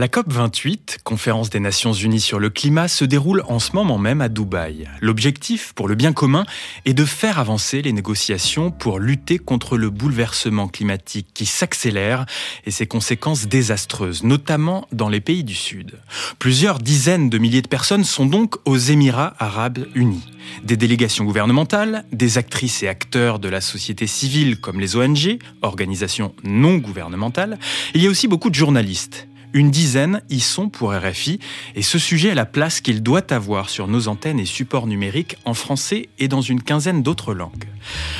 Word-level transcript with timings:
La 0.00 0.08
COP28, 0.08 1.00
conférence 1.04 1.50
des 1.50 1.60
Nations 1.60 1.92
Unies 1.92 2.22
sur 2.22 2.38
le 2.38 2.48
climat, 2.48 2.88
se 2.88 3.04
déroule 3.04 3.42
en 3.48 3.58
ce 3.58 3.72
moment 3.74 3.98
même 3.98 4.22
à 4.22 4.30
Dubaï. 4.30 4.88
L'objectif, 5.02 5.74
pour 5.74 5.88
le 5.88 5.94
bien 5.94 6.14
commun, 6.14 6.46
est 6.86 6.94
de 6.94 7.04
faire 7.04 7.38
avancer 7.38 7.82
les 7.82 7.92
négociations 7.92 8.70
pour 8.70 8.98
lutter 8.98 9.38
contre 9.38 9.76
le 9.76 9.90
bouleversement 9.90 10.68
climatique 10.68 11.26
qui 11.34 11.44
s'accélère 11.44 12.24
et 12.64 12.70
ses 12.70 12.86
conséquences 12.86 13.46
désastreuses, 13.46 14.24
notamment 14.24 14.88
dans 14.90 15.10
les 15.10 15.20
pays 15.20 15.44
du 15.44 15.54
Sud. 15.54 15.98
Plusieurs 16.38 16.78
dizaines 16.78 17.28
de 17.28 17.36
milliers 17.36 17.60
de 17.60 17.68
personnes 17.68 18.04
sont 18.04 18.24
donc 18.24 18.56
aux 18.64 18.78
Émirats 18.78 19.34
arabes 19.38 19.86
unis. 19.94 20.24
Des 20.64 20.78
délégations 20.78 21.26
gouvernementales, 21.26 22.06
des 22.10 22.38
actrices 22.38 22.82
et 22.82 22.88
acteurs 22.88 23.38
de 23.38 23.50
la 23.50 23.60
société 23.60 24.06
civile 24.06 24.62
comme 24.62 24.80
les 24.80 24.96
ONG, 24.96 25.38
organisations 25.60 26.34
non 26.42 26.78
gouvernementales. 26.78 27.58
Il 27.94 28.02
y 28.02 28.06
a 28.06 28.10
aussi 28.10 28.28
beaucoup 28.28 28.48
de 28.48 28.54
journalistes. 28.54 29.28
Une 29.52 29.70
dizaine 29.70 30.22
y 30.30 30.38
sont 30.38 30.68
pour 30.68 30.92
RFI 30.92 31.40
et 31.74 31.82
ce 31.82 31.98
sujet 31.98 32.30
a 32.30 32.34
la 32.34 32.46
place 32.46 32.80
qu'il 32.80 33.02
doit 33.02 33.32
avoir 33.32 33.68
sur 33.68 33.88
nos 33.88 34.06
antennes 34.06 34.38
et 34.38 34.44
supports 34.44 34.86
numériques 34.86 35.36
en 35.44 35.54
français 35.54 36.08
et 36.18 36.28
dans 36.28 36.40
une 36.40 36.62
quinzaine 36.62 37.02
d'autres 37.02 37.34
langues. 37.34 37.64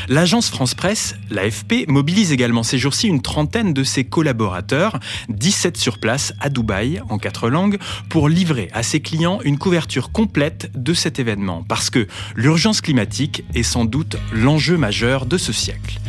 L'agence 0.08 0.50
France 0.50 0.74
Presse, 0.74 1.14
l'AFP, 1.30 1.86
mobilise 1.86 2.32
également 2.32 2.64
ces 2.64 2.78
jours-ci 2.78 3.06
une 3.06 3.22
trentaine 3.22 3.72
de 3.72 3.84
ses 3.84 4.04
collaborateurs, 4.04 4.98
17 5.28 5.76
sur 5.76 5.98
place 5.98 6.32
à 6.40 6.48
Dubaï 6.48 7.00
en 7.08 7.18
quatre 7.18 7.48
langues, 7.48 7.78
pour 8.08 8.28
livrer 8.28 8.68
à 8.72 8.82
ses 8.82 9.00
clients 9.00 9.40
une 9.44 9.58
couverture 9.58 10.10
complète 10.10 10.70
de 10.74 10.94
cet 10.94 11.20
événement. 11.20 11.64
Parce 11.68 11.90
que 11.90 12.08
l'urgence 12.34 12.80
climatique 12.80 13.44
est 13.54 13.62
sans 13.62 13.84
doute 13.84 14.16
l'enjeu 14.32 14.76
majeur 14.76 15.26
de 15.26 15.38
ce 15.38 15.52
siècle. 15.52 16.00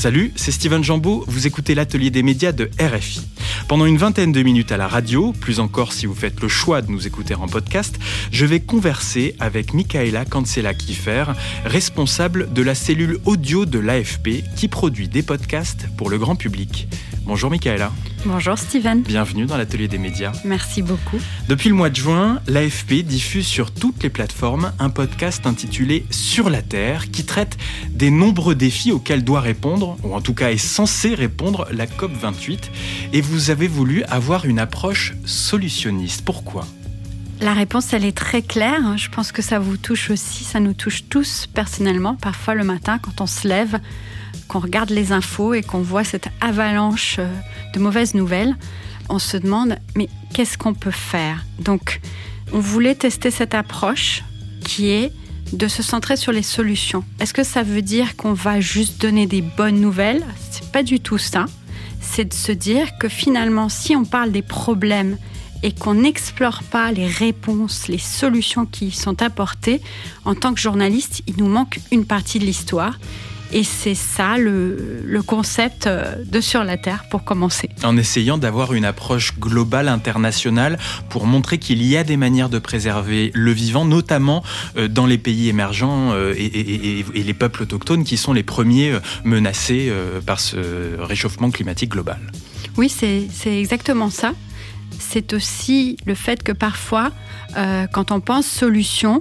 Salut, 0.00 0.32
c'est 0.34 0.50
Steven 0.50 0.82
Jambeau, 0.82 1.24
vous 1.28 1.46
écoutez 1.46 1.74
l'atelier 1.74 2.08
des 2.08 2.22
médias 2.22 2.52
de 2.52 2.70
RFI. 2.80 3.20
Pendant 3.68 3.84
une 3.84 3.98
vingtaine 3.98 4.32
de 4.32 4.42
minutes 4.42 4.72
à 4.72 4.78
la 4.78 4.88
radio, 4.88 5.32
plus 5.32 5.60
encore 5.60 5.92
si 5.92 6.06
vous 6.06 6.14
faites 6.14 6.40
le 6.40 6.48
choix 6.48 6.80
de 6.80 6.90
nous 6.90 7.06
écouter 7.06 7.34
en 7.34 7.46
podcast, 7.48 7.98
je 8.32 8.46
vais 8.46 8.60
converser 8.60 9.36
avec 9.40 9.74
Michaela 9.74 10.24
Cancela-Kiefer, 10.24 11.24
responsable 11.66 12.50
de 12.50 12.62
la 12.62 12.74
cellule 12.74 13.18
audio 13.26 13.66
de 13.66 13.78
l'AFP 13.78 14.42
qui 14.56 14.68
produit 14.68 15.06
des 15.06 15.22
podcasts 15.22 15.86
pour 15.98 16.08
le 16.08 16.16
grand 16.16 16.34
public. 16.34 16.88
Bonjour 17.30 17.48
Michaela. 17.48 17.92
Bonjour 18.26 18.58
Steven. 18.58 19.02
Bienvenue 19.02 19.46
dans 19.46 19.56
l'atelier 19.56 19.86
des 19.86 19.98
médias. 19.98 20.32
Merci 20.44 20.82
beaucoup. 20.82 21.20
Depuis 21.48 21.68
le 21.68 21.76
mois 21.76 21.88
de 21.88 21.94
juin, 21.94 22.40
l'AFP 22.48 23.04
diffuse 23.04 23.46
sur 23.46 23.70
toutes 23.70 24.02
les 24.02 24.10
plateformes 24.10 24.72
un 24.80 24.90
podcast 24.90 25.46
intitulé 25.46 26.04
Sur 26.10 26.50
la 26.50 26.60
Terre 26.60 27.12
qui 27.12 27.24
traite 27.24 27.56
des 27.88 28.10
nombreux 28.10 28.56
défis 28.56 28.90
auxquels 28.90 29.22
doit 29.22 29.42
répondre, 29.42 29.96
ou 30.02 30.12
en 30.12 30.20
tout 30.20 30.34
cas 30.34 30.50
est 30.50 30.58
censé 30.58 31.14
répondre, 31.14 31.68
la 31.70 31.86
COP28. 31.86 32.62
Et 33.12 33.20
vous 33.20 33.50
avez 33.50 33.68
voulu 33.68 34.02
avoir 34.08 34.44
une 34.44 34.58
approche 34.58 35.14
solutionniste. 35.24 36.24
Pourquoi? 36.24 36.66
La 37.40 37.54
réponse, 37.54 37.92
elle 37.92 38.04
est 38.04 38.16
très 38.16 38.42
claire. 38.42 38.96
Je 38.98 39.08
pense 39.08 39.32
que 39.32 39.42
ça 39.42 39.58
vous 39.58 39.76
touche 39.76 40.10
aussi, 40.10 40.44
ça 40.44 40.60
nous 40.60 40.74
touche 40.74 41.04
tous 41.08 41.46
personnellement. 41.46 42.14
Parfois 42.14 42.54
le 42.54 42.64
matin, 42.64 42.98
quand 42.98 43.20
on 43.20 43.26
se 43.26 43.48
lève, 43.48 43.80
qu'on 44.48 44.58
regarde 44.58 44.90
les 44.90 45.12
infos 45.12 45.54
et 45.54 45.62
qu'on 45.62 45.80
voit 45.80 46.04
cette 46.04 46.28
avalanche 46.40 47.16
euh, 47.18 47.32
de 47.74 47.80
mauvaises 47.80 48.14
nouvelles, 48.14 48.56
on 49.08 49.18
se 49.18 49.36
demande 49.36 49.76
mais 49.96 50.08
qu'est-ce 50.34 50.58
qu'on 50.58 50.74
peut 50.74 50.90
faire? 50.90 51.44
Donc, 51.58 52.00
on 52.52 52.58
voulait 52.58 52.94
tester 52.94 53.30
cette 53.30 53.54
approche 53.54 54.22
qui 54.64 54.90
est 54.90 55.12
de 55.52 55.66
se 55.66 55.82
centrer 55.82 56.16
sur 56.16 56.32
les 56.32 56.42
solutions. 56.42 57.04
Est-ce 57.20 57.34
que 57.34 57.42
ça 57.42 57.62
veut 57.62 57.82
dire 57.82 58.16
qu'on 58.16 58.32
va 58.34 58.60
juste 58.60 59.00
donner 59.00 59.26
des 59.26 59.42
bonnes 59.42 59.80
nouvelles? 59.80 60.24
C'est 60.50 60.70
pas 60.70 60.82
du 60.82 61.00
tout 61.00 61.18
ça. 61.18 61.46
C'est 62.00 62.26
de 62.26 62.34
se 62.34 62.52
dire 62.52 62.98
que 62.98 63.08
finalement, 63.08 63.68
si 63.68 63.96
on 63.96 64.04
parle 64.04 64.30
des 64.30 64.42
problèmes 64.42 65.16
et 65.62 65.72
qu'on 65.72 65.94
n'explore 65.94 66.62
pas 66.62 66.92
les 66.92 67.06
réponses, 67.06 67.88
les 67.88 67.98
solutions 67.98 68.66
qui 68.66 68.90
sont 68.90 69.22
apportées, 69.22 69.80
en 70.24 70.34
tant 70.34 70.54
que 70.54 70.60
journaliste, 70.60 71.22
il 71.26 71.36
nous 71.36 71.48
manque 71.48 71.80
une 71.90 72.04
partie 72.04 72.38
de 72.38 72.44
l'histoire. 72.44 72.98
Et 73.52 73.64
c'est 73.64 73.96
ça 73.96 74.38
le, 74.38 75.20
concept 75.26 75.86
euh, 75.86 76.14
de 76.24 76.40
Sur 76.40 76.62
la 76.62 76.76
Terre 76.76 77.04
pour 77.10 77.24
commencer. 77.24 77.68
En 77.82 77.96
essayant 77.96 78.38
d'avoir 78.38 78.74
une 78.74 78.84
approche 78.84 79.38
globale, 79.38 79.88
internationale, 79.88 80.78
pour 81.08 81.26
montrer 81.26 81.58
qu'il 81.58 81.84
y 81.84 81.96
a 81.96 82.04
des 82.04 82.16
manières 82.16 82.48
de 82.48 82.58
préserver 82.58 83.32
le 83.34 83.50
vivant, 83.50 83.84
notamment 83.84 84.44
euh, 84.76 84.86
dans 84.86 85.06
les 85.06 85.18
pays 85.18 85.48
émergents 85.48 86.12
euh, 86.12 86.32
et, 86.36 87.04
les 87.12 87.34
peuples 87.34 87.64
autochtones 87.64 88.04
qui 88.04 88.16
sont 88.16 88.32
les 88.32 88.42
premiers 88.42 88.98
menacés 89.24 89.92
par 90.26 90.40
ce 90.40 90.96
réchauffement 90.98 91.50
climatique 91.50 91.90
global. 91.90 92.18
Oui, 92.76 92.88
c'est 92.88 93.28
exactement 93.46 94.10
ça. 94.10 94.32
C'est 95.00 95.32
aussi 95.32 95.96
le 96.06 96.14
fait 96.14 96.42
que 96.42 96.52
parfois, 96.52 97.10
quand 97.92 98.12
on 98.12 98.20
pense 98.20 98.46
solutions, 98.46 99.18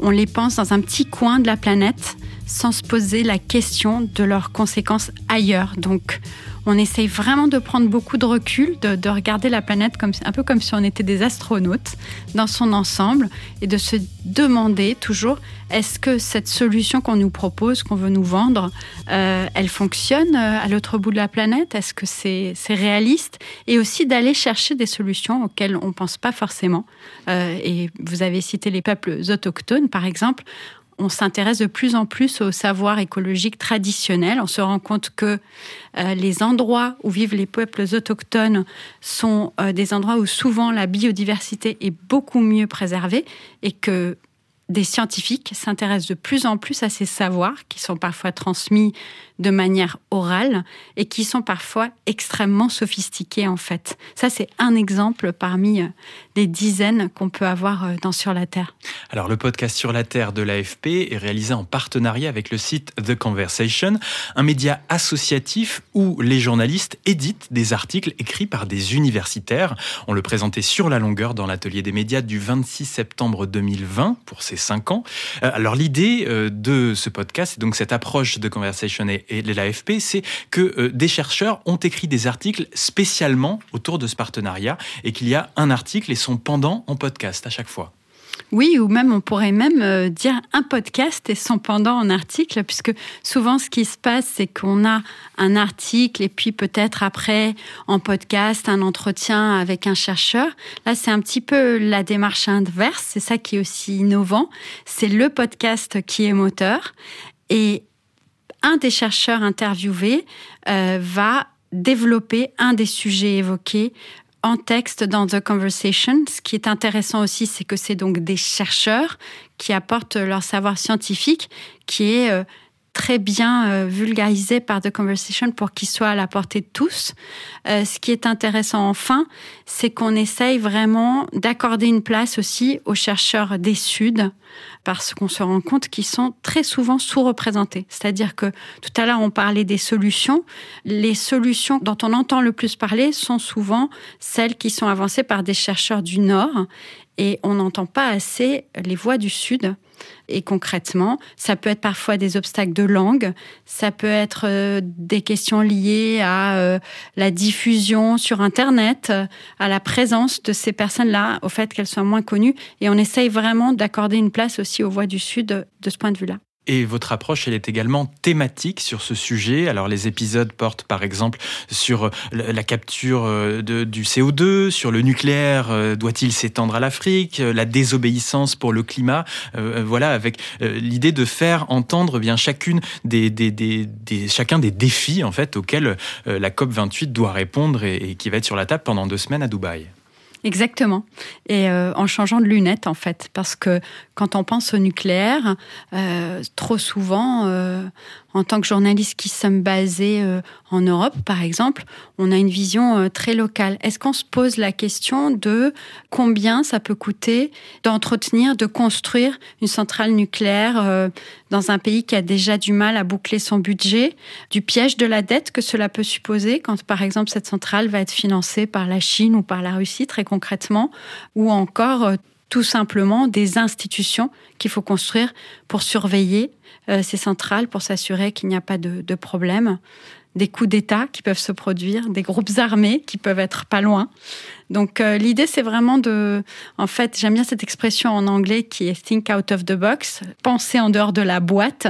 on 0.00 0.10
les 0.10 0.26
pense 0.26 0.56
dans 0.56 0.72
un 0.72 0.80
petit 0.80 1.06
coin 1.06 1.38
de 1.38 1.46
la 1.46 1.56
planète 1.56 2.16
sans 2.52 2.70
se 2.70 2.82
poser 2.82 3.22
la 3.22 3.38
question 3.38 4.02
de 4.14 4.24
leurs 4.24 4.52
conséquences 4.52 5.10
ailleurs. 5.28 5.72
Donc, 5.78 6.20
on 6.66 6.78
essaye 6.78 7.08
vraiment 7.08 7.48
de 7.48 7.58
prendre 7.58 7.88
beaucoup 7.88 8.18
de 8.18 8.26
recul, 8.26 8.78
de, 8.80 9.08
regarder 9.08 9.48
la 9.48 9.62
planète 9.62 9.94
un 10.24 10.32
peu 10.32 10.42
comme 10.42 10.60
si 10.60 10.74
on 10.74 10.84
était 10.84 11.02
des 11.02 11.22
astronautes 11.22 11.96
dans 12.34 12.46
son 12.46 12.72
ensemble 12.72 13.28
et 13.62 13.66
de 13.66 13.78
se 13.78 13.96
demander 14.24 14.96
toujours 15.00 15.38
est-ce 15.70 15.98
que 15.98 16.18
cette 16.18 16.46
solution 16.46 17.00
qu'on 17.00 17.16
nous 17.16 17.30
propose, 17.30 17.82
qu'on 17.82 17.96
veut 17.96 18.10
nous 18.10 18.22
vendre, 18.22 18.70
euh, 19.10 19.46
elle 19.54 19.68
fonctionne 19.68 20.36
euh, 20.36 20.60
à 20.60 20.68
l'autre 20.68 20.98
bout 20.98 21.10
de 21.10 21.16
la 21.16 21.28
planète? 21.28 21.74
Est-ce 21.74 21.94
que 21.94 22.06
c'est 22.06 22.54
réaliste? 22.68 23.38
Et 23.66 23.78
aussi 23.78 24.06
d'aller 24.06 24.34
chercher 24.34 24.74
des 24.74 24.86
solutions 24.86 25.44
auxquelles 25.44 25.76
on 25.76 25.88
ne 25.88 25.92
pense 25.92 26.18
pas 26.18 26.32
forcément. 26.32 26.84
Euh, 27.28 27.58
et 27.64 27.90
vous 27.98 28.22
avez 28.22 28.42
cité 28.42 28.70
les 28.70 28.82
peuples 28.82 29.22
autochtones, 29.30 29.88
par 29.88 30.04
exemple 30.04 30.44
on 31.02 31.08
s'intéresse 31.08 31.58
de 31.58 31.66
plus 31.66 31.94
en 31.94 32.06
plus 32.06 32.40
au 32.40 32.52
savoir 32.52 32.98
écologique 32.98 33.58
traditionnel. 33.58 34.38
On 34.40 34.46
se 34.46 34.60
rend 34.60 34.78
compte 34.78 35.10
que 35.14 35.38
euh, 35.98 36.14
les 36.14 36.42
endroits 36.42 36.96
où 37.02 37.10
vivent 37.10 37.34
les 37.34 37.46
peuples 37.46 37.84
autochtones 37.92 38.64
sont 39.00 39.52
euh, 39.60 39.72
des 39.72 39.92
endroits 39.92 40.16
où 40.16 40.26
souvent 40.26 40.70
la 40.70 40.86
biodiversité 40.86 41.76
est 41.80 41.94
beaucoup 42.08 42.40
mieux 42.40 42.66
préservée 42.66 43.24
et 43.62 43.72
que 43.72 44.16
des 44.72 44.84
scientifiques 44.84 45.52
s'intéressent 45.54 46.08
de 46.08 46.14
plus 46.14 46.46
en 46.46 46.56
plus 46.56 46.82
à 46.82 46.88
ces 46.88 47.06
savoirs 47.06 47.68
qui 47.68 47.78
sont 47.78 47.96
parfois 47.96 48.32
transmis 48.32 48.92
de 49.38 49.50
manière 49.50 49.98
orale 50.10 50.64
et 50.96 51.06
qui 51.06 51.24
sont 51.24 51.42
parfois 51.42 51.88
extrêmement 52.06 52.68
sophistiqués 52.68 53.48
en 53.48 53.56
fait. 53.56 53.98
Ça 54.14 54.30
c'est 54.30 54.48
un 54.58 54.74
exemple 54.74 55.32
parmi 55.32 55.82
euh, 55.82 55.88
des 56.34 56.46
dizaines 56.46 57.10
qu'on 57.10 57.28
peut 57.28 57.46
avoir 57.46 57.84
euh, 57.84 57.94
dans 58.02 58.12
Sur 58.12 58.34
la 58.34 58.46
Terre. 58.46 58.74
Alors 59.10 59.28
le 59.28 59.36
podcast 59.36 59.76
Sur 59.76 59.92
la 59.92 60.04
Terre 60.04 60.32
de 60.32 60.42
l'AFP 60.42 61.10
est 61.10 61.18
réalisé 61.18 61.54
en 61.54 61.64
partenariat 61.64 62.28
avec 62.28 62.50
le 62.50 62.58
site 62.58 62.92
The 62.96 63.14
Conversation, 63.14 63.98
un 64.36 64.42
média 64.42 64.80
associatif 64.88 65.82
où 65.94 66.20
les 66.20 66.40
journalistes 66.40 66.98
éditent 67.04 67.48
des 67.50 67.72
articles 67.72 68.14
écrits 68.18 68.46
par 68.46 68.66
des 68.66 68.94
universitaires. 68.94 69.76
On 70.06 70.12
le 70.12 70.22
présentait 70.22 70.62
sur 70.62 70.88
la 70.88 70.98
longueur 70.98 71.34
dans 71.34 71.46
l'atelier 71.46 71.82
des 71.82 71.92
médias 71.92 72.22
du 72.22 72.38
26 72.38 72.84
septembre 72.84 73.46
2020 73.46 74.16
pour 74.24 74.42
ses 74.42 74.56
5 74.62 74.90
ans. 74.90 75.04
Euh, 75.42 75.50
alors 75.52 75.74
l'idée 75.74 76.24
euh, 76.26 76.50
de 76.50 76.94
ce 76.94 77.10
podcast, 77.10 77.56
et 77.56 77.60
donc 77.60 77.76
cette 77.76 77.92
approche 77.92 78.38
de 78.38 78.48
Conversation 78.48 79.08
et, 79.08 79.24
et 79.28 79.42
de 79.42 79.52
l'AFP, 79.52 79.98
c'est 80.00 80.22
que 80.50 80.74
euh, 80.78 80.90
des 80.92 81.08
chercheurs 81.08 81.60
ont 81.66 81.76
écrit 81.76 82.08
des 82.08 82.26
articles 82.26 82.66
spécialement 82.74 83.58
autour 83.72 83.98
de 83.98 84.06
ce 84.06 84.16
partenariat 84.16 84.78
et 85.04 85.12
qu'il 85.12 85.28
y 85.28 85.34
a 85.34 85.50
un 85.56 85.70
article 85.70 86.10
et 86.10 86.16
son 86.16 86.36
pendant 86.36 86.84
en 86.86 86.96
podcast 86.96 87.46
à 87.46 87.50
chaque 87.50 87.68
fois. 87.68 87.92
Oui, 88.52 88.78
ou 88.78 88.86
même 88.86 89.14
on 89.14 89.22
pourrait 89.22 89.50
même 89.50 89.80
euh, 89.80 90.10
dire 90.10 90.38
un 90.52 90.62
podcast 90.62 91.30
et 91.30 91.34
son 91.34 91.58
pendant 91.58 91.94
en 91.94 92.10
article, 92.10 92.62
puisque 92.64 92.92
souvent 93.22 93.58
ce 93.58 93.70
qui 93.70 93.86
se 93.86 93.96
passe, 93.96 94.26
c'est 94.26 94.46
qu'on 94.46 94.84
a 94.84 95.00
un 95.38 95.56
article 95.56 96.22
et 96.22 96.28
puis 96.28 96.52
peut-être 96.52 97.02
après 97.02 97.54
en 97.86 97.98
podcast 97.98 98.68
un 98.68 98.82
entretien 98.82 99.58
avec 99.58 99.86
un 99.86 99.94
chercheur. 99.94 100.48
Là, 100.84 100.94
c'est 100.94 101.10
un 101.10 101.20
petit 101.20 101.40
peu 101.40 101.78
la 101.78 102.02
démarche 102.02 102.46
inverse, 102.46 103.02
c'est 103.08 103.20
ça 103.20 103.38
qui 103.38 103.56
est 103.56 103.58
aussi 103.58 103.96
innovant. 103.96 104.50
C'est 104.84 105.08
le 105.08 105.30
podcast 105.30 106.02
qui 106.02 106.26
est 106.26 106.34
moteur. 106.34 106.92
Et 107.48 107.84
un 108.62 108.76
des 108.76 108.90
chercheurs 108.90 109.42
interviewés 109.42 110.26
euh, 110.68 110.98
va 111.00 111.46
développer 111.72 112.50
un 112.58 112.74
des 112.74 112.86
sujets 112.86 113.38
évoqués 113.38 113.94
en 114.42 114.56
texte 114.56 115.04
dans 115.04 115.26
The 115.26 115.40
Conversation. 115.40 116.24
Ce 116.28 116.40
qui 116.40 116.56
est 116.56 116.66
intéressant 116.66 117.22
aussi, 117.22 117.46
c'est 117.46 117.64
que 117.64 117.76
c'est 117.76 117.94
donc 117.94 118.18
des 118.18 118.36
chercheurs 118.36 119.18
qui 119.58 119.72
apportent 119.72 120.16
leur 120.16 120.42
savoir 120.42 120.78
scientifique, 120.78 121.48
qui 121.86 122.14
est 122.14 122.30
euh, 122.30 122.44
très 122.92 123.18
bien 123.18 123.70
euh, 123.70 123.86
vulgarisé 123.86 124.60
par 124.60 124.80
The 124.80 124.90
Conversation 124.90 125.50
pour 125.50 125.72
qu'il 125.72 125.88
soit 125.88 126.08
à 126.08 126.14
la 126.14 126.26
portée 126.26 126.60
de 126.60 126.66
tous. 126.72 127.14
Euh, 127.66 127.84
ce 127.84 127.98
qui 127.98 128.12
est 128.12 128.26
intéressant 128.26 128.88
enfin, 128.88 129.26
c'est 129.66 129.90
qu'on 129.90 130.14
essaye 130.14 130.58
vraiment 130.58 131.26
d'accorder 131.32 131.86
une 131.86 132.02
place 132.02 132.38
aussi 132.38 132.80
aux 132.84 132.94
chercheurs 132.94 133.58
des 133.58 133.74
Suds 133.74 134.30
parce 134.84 135.14
qu'on 135.14 135.28
se 135.28 135.42
rend 135.42 135.60
compte 135.60 135.88
qu'ils 135.88 136.04
sont 136.04 136.34
très 136.42 136.62
souvent 136.62 136.98
sous-représentés. 136.98 137.86
C'est-à-dire 137.88 138.34
que 138.34 138.46
tout 138.82 139.00
à 139.00 139.06
l'heure, 139.06 139.20
on 139.20 139.30
parlait 139.30 139.64
des 139.64 139.78
solutions. 139.78 140.44
Les 140.84 141.14
solutions 141.14 141.78
dont 141.80 141.96
on 142.02 142.12
entend 142.12 142.40
le 142.40 142.52
plus 142.52 142.76
parler 142.76 143.12
sont 143.12 143.38
souvent 143.38 143.88
celles 144.20 144.56
qui 144.56 144.70
sont 144.70 144.86
avancées 144.86 145.22
par 145.22 145.42
des 145.42 145.54
chercheurs 145.54 146.02
du 146.02 146.20
Nord 146.20 146.66
et 147.18 147.38
on 147.42 147.54
n'entend 147.54 147.86
pas 147.86 148.08
assez 148.08 148.64
les 148.84 148.94
voix 148.94 149.18
du 149.18 149.30
Sud. 149.30 149.74
Et 150.28 150.42
concrètement, 150.42 151.18
ça 151.36 151.54
peut 151.54 151.70
être 151.70 151.80
parfois 151.80 152.16
des 152.16 152.36
obstacles 152.36 152.72
de 152.72 152.82
langue, 152.82 153.32
ça 153.66 153.92
peut 153.92 154.06
être 154.06 154.46
euh, 154.48 154.80
des 154.82 155.22
questions 155.22 155.60
liées 155.60 156.20
à 156.22 156.56
euh, 156.56 156.78
la 157.16 157.30
diffusion 157.30 158.18
sur 158.18 158.40
Internet, 158.40 159.12
à 159.58 159.68
la 159.68 159.78
présence 159.78 160.42
de 160.42 160.52
ces 160.52 160.72
personnes-là, 160.72 161.38
au 161.42 161.48
fait 161.48 161.72
qu'elles 161.72 161.86
soient 161.86 162.02
moins 162.02 162.22
connues. 162.22 162.54
Et 162.80 162.88
on 162.88 162.94
essaye 162.94 163.28
vraiment 163.28 163.72
d'accorder 163.72 164.16
une 164.16 164.32
place 164.32 164.58
aussi 164.58 164.82
aux 164.82 164.90
voix 164.90 165.06
du 165.06 165.18
Sud 165.18 165.46
de 165.46 165.90
ce 165.90 165.98
point 165.98 166.10
de 166.10 166.18
vue-là. 166.18 166.38
Et 166.68 166.84
votre 166.84 167.10
approche, 167.10 167.48
elle 167.48 167.54
est 167.54 167.68
également 167.68 168.06
thématique 168.22 168.80
sur 168.80 169.02
ce 169.02 169.16
sujet. 169.16 169.66
Alors 169.66 169.88
les 169.88 170.06
épisodes 170.06 170.52
portent 170.52 170.84
par 170.84 171.02
exemple 171.02 171.40
sur 171.68 172.04
euh, 172.04 172.10
la 172.32 172.62
capture 172.62 173.24
euh, 173.24 173.62
du 173.62 174.02
CO2, 174.02 174.70
sur 174.70 174.92
le 174.92 175.02
nucléaire, 175.02 175.72
euh, 175.72 175.96
doit-il 175.96 176.32
s'étendre 176.32 176.76
à 176.76 176.80
l'Afrique, 176.80 177.38
la 177.38 177.64
désobéissance 177.64 178.54
pour 178.54 178.72
le 178.72 178.82
climat. 178.82 179.24
voilà, 179.54 180.12
avec 180.12 180.38
l'idée 180.60 181.12
de 181.12 181.24
faire 181.24 181.66
entendre 181.70 182.18
bien 182.18 182.36
chacune 182.36 182.80
des, 183.04 183.30
des, 183.30 183.50
des, 183.50 183.86
des, 183.86 184.28
chacun 184.28 184.58
des 184.58 184.70
défis 184.70 185.24
en 185.24 185.32
fait 185.32 185.56
auxquels 185.56 185.96
la 186.26 186.50
COP 186.50 186.70
28 186.70 187.12
doit 187.12 187.32
répondre 187.32 187.84
et, 187.84 187.96
et 187.96 188.14
qui 188.14 188.30
va 188.30 188.38
être 188.38 188.44
sur 188.44 188.56
la 188.56 188.66
table 188.66 188.82
pendant 188.84 189.06
deux 189.06 189.18
semaines 189.18 189.42
à 189.42 189.48
Dubaï. 189.48 189.86
Exactement. 190.44 191.04
Et 191.48 191.68
euh, 191.68 191.92
en 191.94 192.06
changeant 192.06 192.40
de 192.40 192.46
lunettes, 192.46 192.86
en 192.86 192.94
fait. 192.94 193.28
Parce 193.32 193.54
que 193.54 193.80
quand 194.14 194.34
on 194.34 194.42
pense 194.42 194.74
au 194.74 194.78
nucléaire, 194.78 195.56
euh, 195.92 196.42
trop 196.56 196.78
souvent, 196.78 197.46
euh, 197.46 197.84
en 198.34 198.44
tant 198.44 198.60
que 198.60 198.66
journaliste 198.66 199.14
qui 199.14 199.28
sommes 199.28 199.62
basés 199.62 200.22
euh, 200.22 200.40
en 200.70 200.80
Europe, 200.80 201.14
par 201.24 201.42
exemple, 201.42 201.84
on 202.18 202.32
a 202.32 202.36
une 202.36 202.48
vision 202.48 202.96
euh, 202.96 203.08
très 203.08 203.34
locale. 203.34 203.76
Est-ce 203.82 203.98
qu'on 203.98 204.12
se 204.12 204.24
pose 204.24 204.56
la 204.56 204.72
question 204.72 205.30
de 205.30 205.74
combien 206.10 206.62
ça 206.62 206.80
peut 206.80 206.94
coûter 206.94 207.50
d'entretenir, 207.82 208.56
de 208.56 208.66
construire 208.66 209.38
une 209.60 209.68
centrale 209.68 210.12
nucléaire 210.12 210.82
euh, 210.82 211.08
dans 211.50 211.70
un 211.70 211.78
pays 211.78 212.04
qui 212.04 212.16
a 212.16 212.22
déjà 212.22 212.58
du 212.58 212.72
mal 212.72 212.96
à 212.96 213.04
boucler 213.04 213.38
son 213.38 213.58
budget, 213.58 214.16
du 214.50 214.62
piège 214.62 214.96
de 214.96 215.06
la 215.06 215.22
dette 215.22 215.50
que 215.50 215.60
cela 215.60 215.88
peut 215.88 216.02
supposer 216.02 216.60
quand, 216.60 216.82
par 216.82 217.02
exemple, 217.02 217.30
cette 217.30 217.46
centrale 217.46 217.88
va 217.88 218.00
être 218.00 218.12
financée 218.12 218.66
par 218.66 218.86
la 218.86 219.00
Chine 219.00 219.34
ou 219.34 219.42
par 219.42 219.62
la 219.62 219.72
Russie, 219.72 220.06
très 220.06 220.24
concrètement, 220.24 220.90
ou 221.34 221.50
encore 221.50 222.12
tout 222.52 222.62
simplement 222.62 223.28
des 223.28 223.56
institutions 223.56 224.28
qu'il 224.58 224.70
faut 224.70 224.82
construire 224.82 225.32
pour 225.68 225.80
surveiller 225.80 226.50
euh, 226.90 227.02
ces 227.02 227.16
centrales 227.16 227.66
pour 227.66 227.80
s'assurer 227.80 228.32
qu'il 228.32 228.50
n'y 228.50 228.54
a 228.56 228.60
pas 228.60 228.76
de, 228.76 229.00
de 229.00 229.14
problème, 229.14 229.78
des 230.36 230.48
coups 230.48 230.68
d'État 230.68 231.06
qui 231.10 231.22
peuvent 231.22 231.38
se 231.38 231.52
produire, 231.52 232.10
des 232.10 232.20
groupes 232.20 232.50
armés 232.58 233.00
qui 233.06 233.16
peuvent 233.16 233.38
être 233.38 233.64
pas 233.64 233.80
loin. 233.80 234.10
Donc 234.68 235.00
euh, 235.00 235.16
l'idée 235.16 235.46
c'est 235.46 235.62
vraiment 235.62 235.96
de, 235.96 236.42
en 236.76 236.86
fait, 236.86 237.18
j'aime 237.18 237.32
bien 237.32 237.44
cette 237.44 237.62
expression 237.62 238.10
en 238.10 238.26
anglais 238.26 238.64
qui 238.64 238.86
est 238.86 239.02
think 239.02 239.30
out 239.34 239.50
of 239.50 239.64
the 239.64 239.72
box, 239.72 240.20
penser 240.42 240.78
en 240.78 240.90
dehors 240.90 241.14
de 241.14 241.22
la 241.22 241.40
boîte 241.40 241.86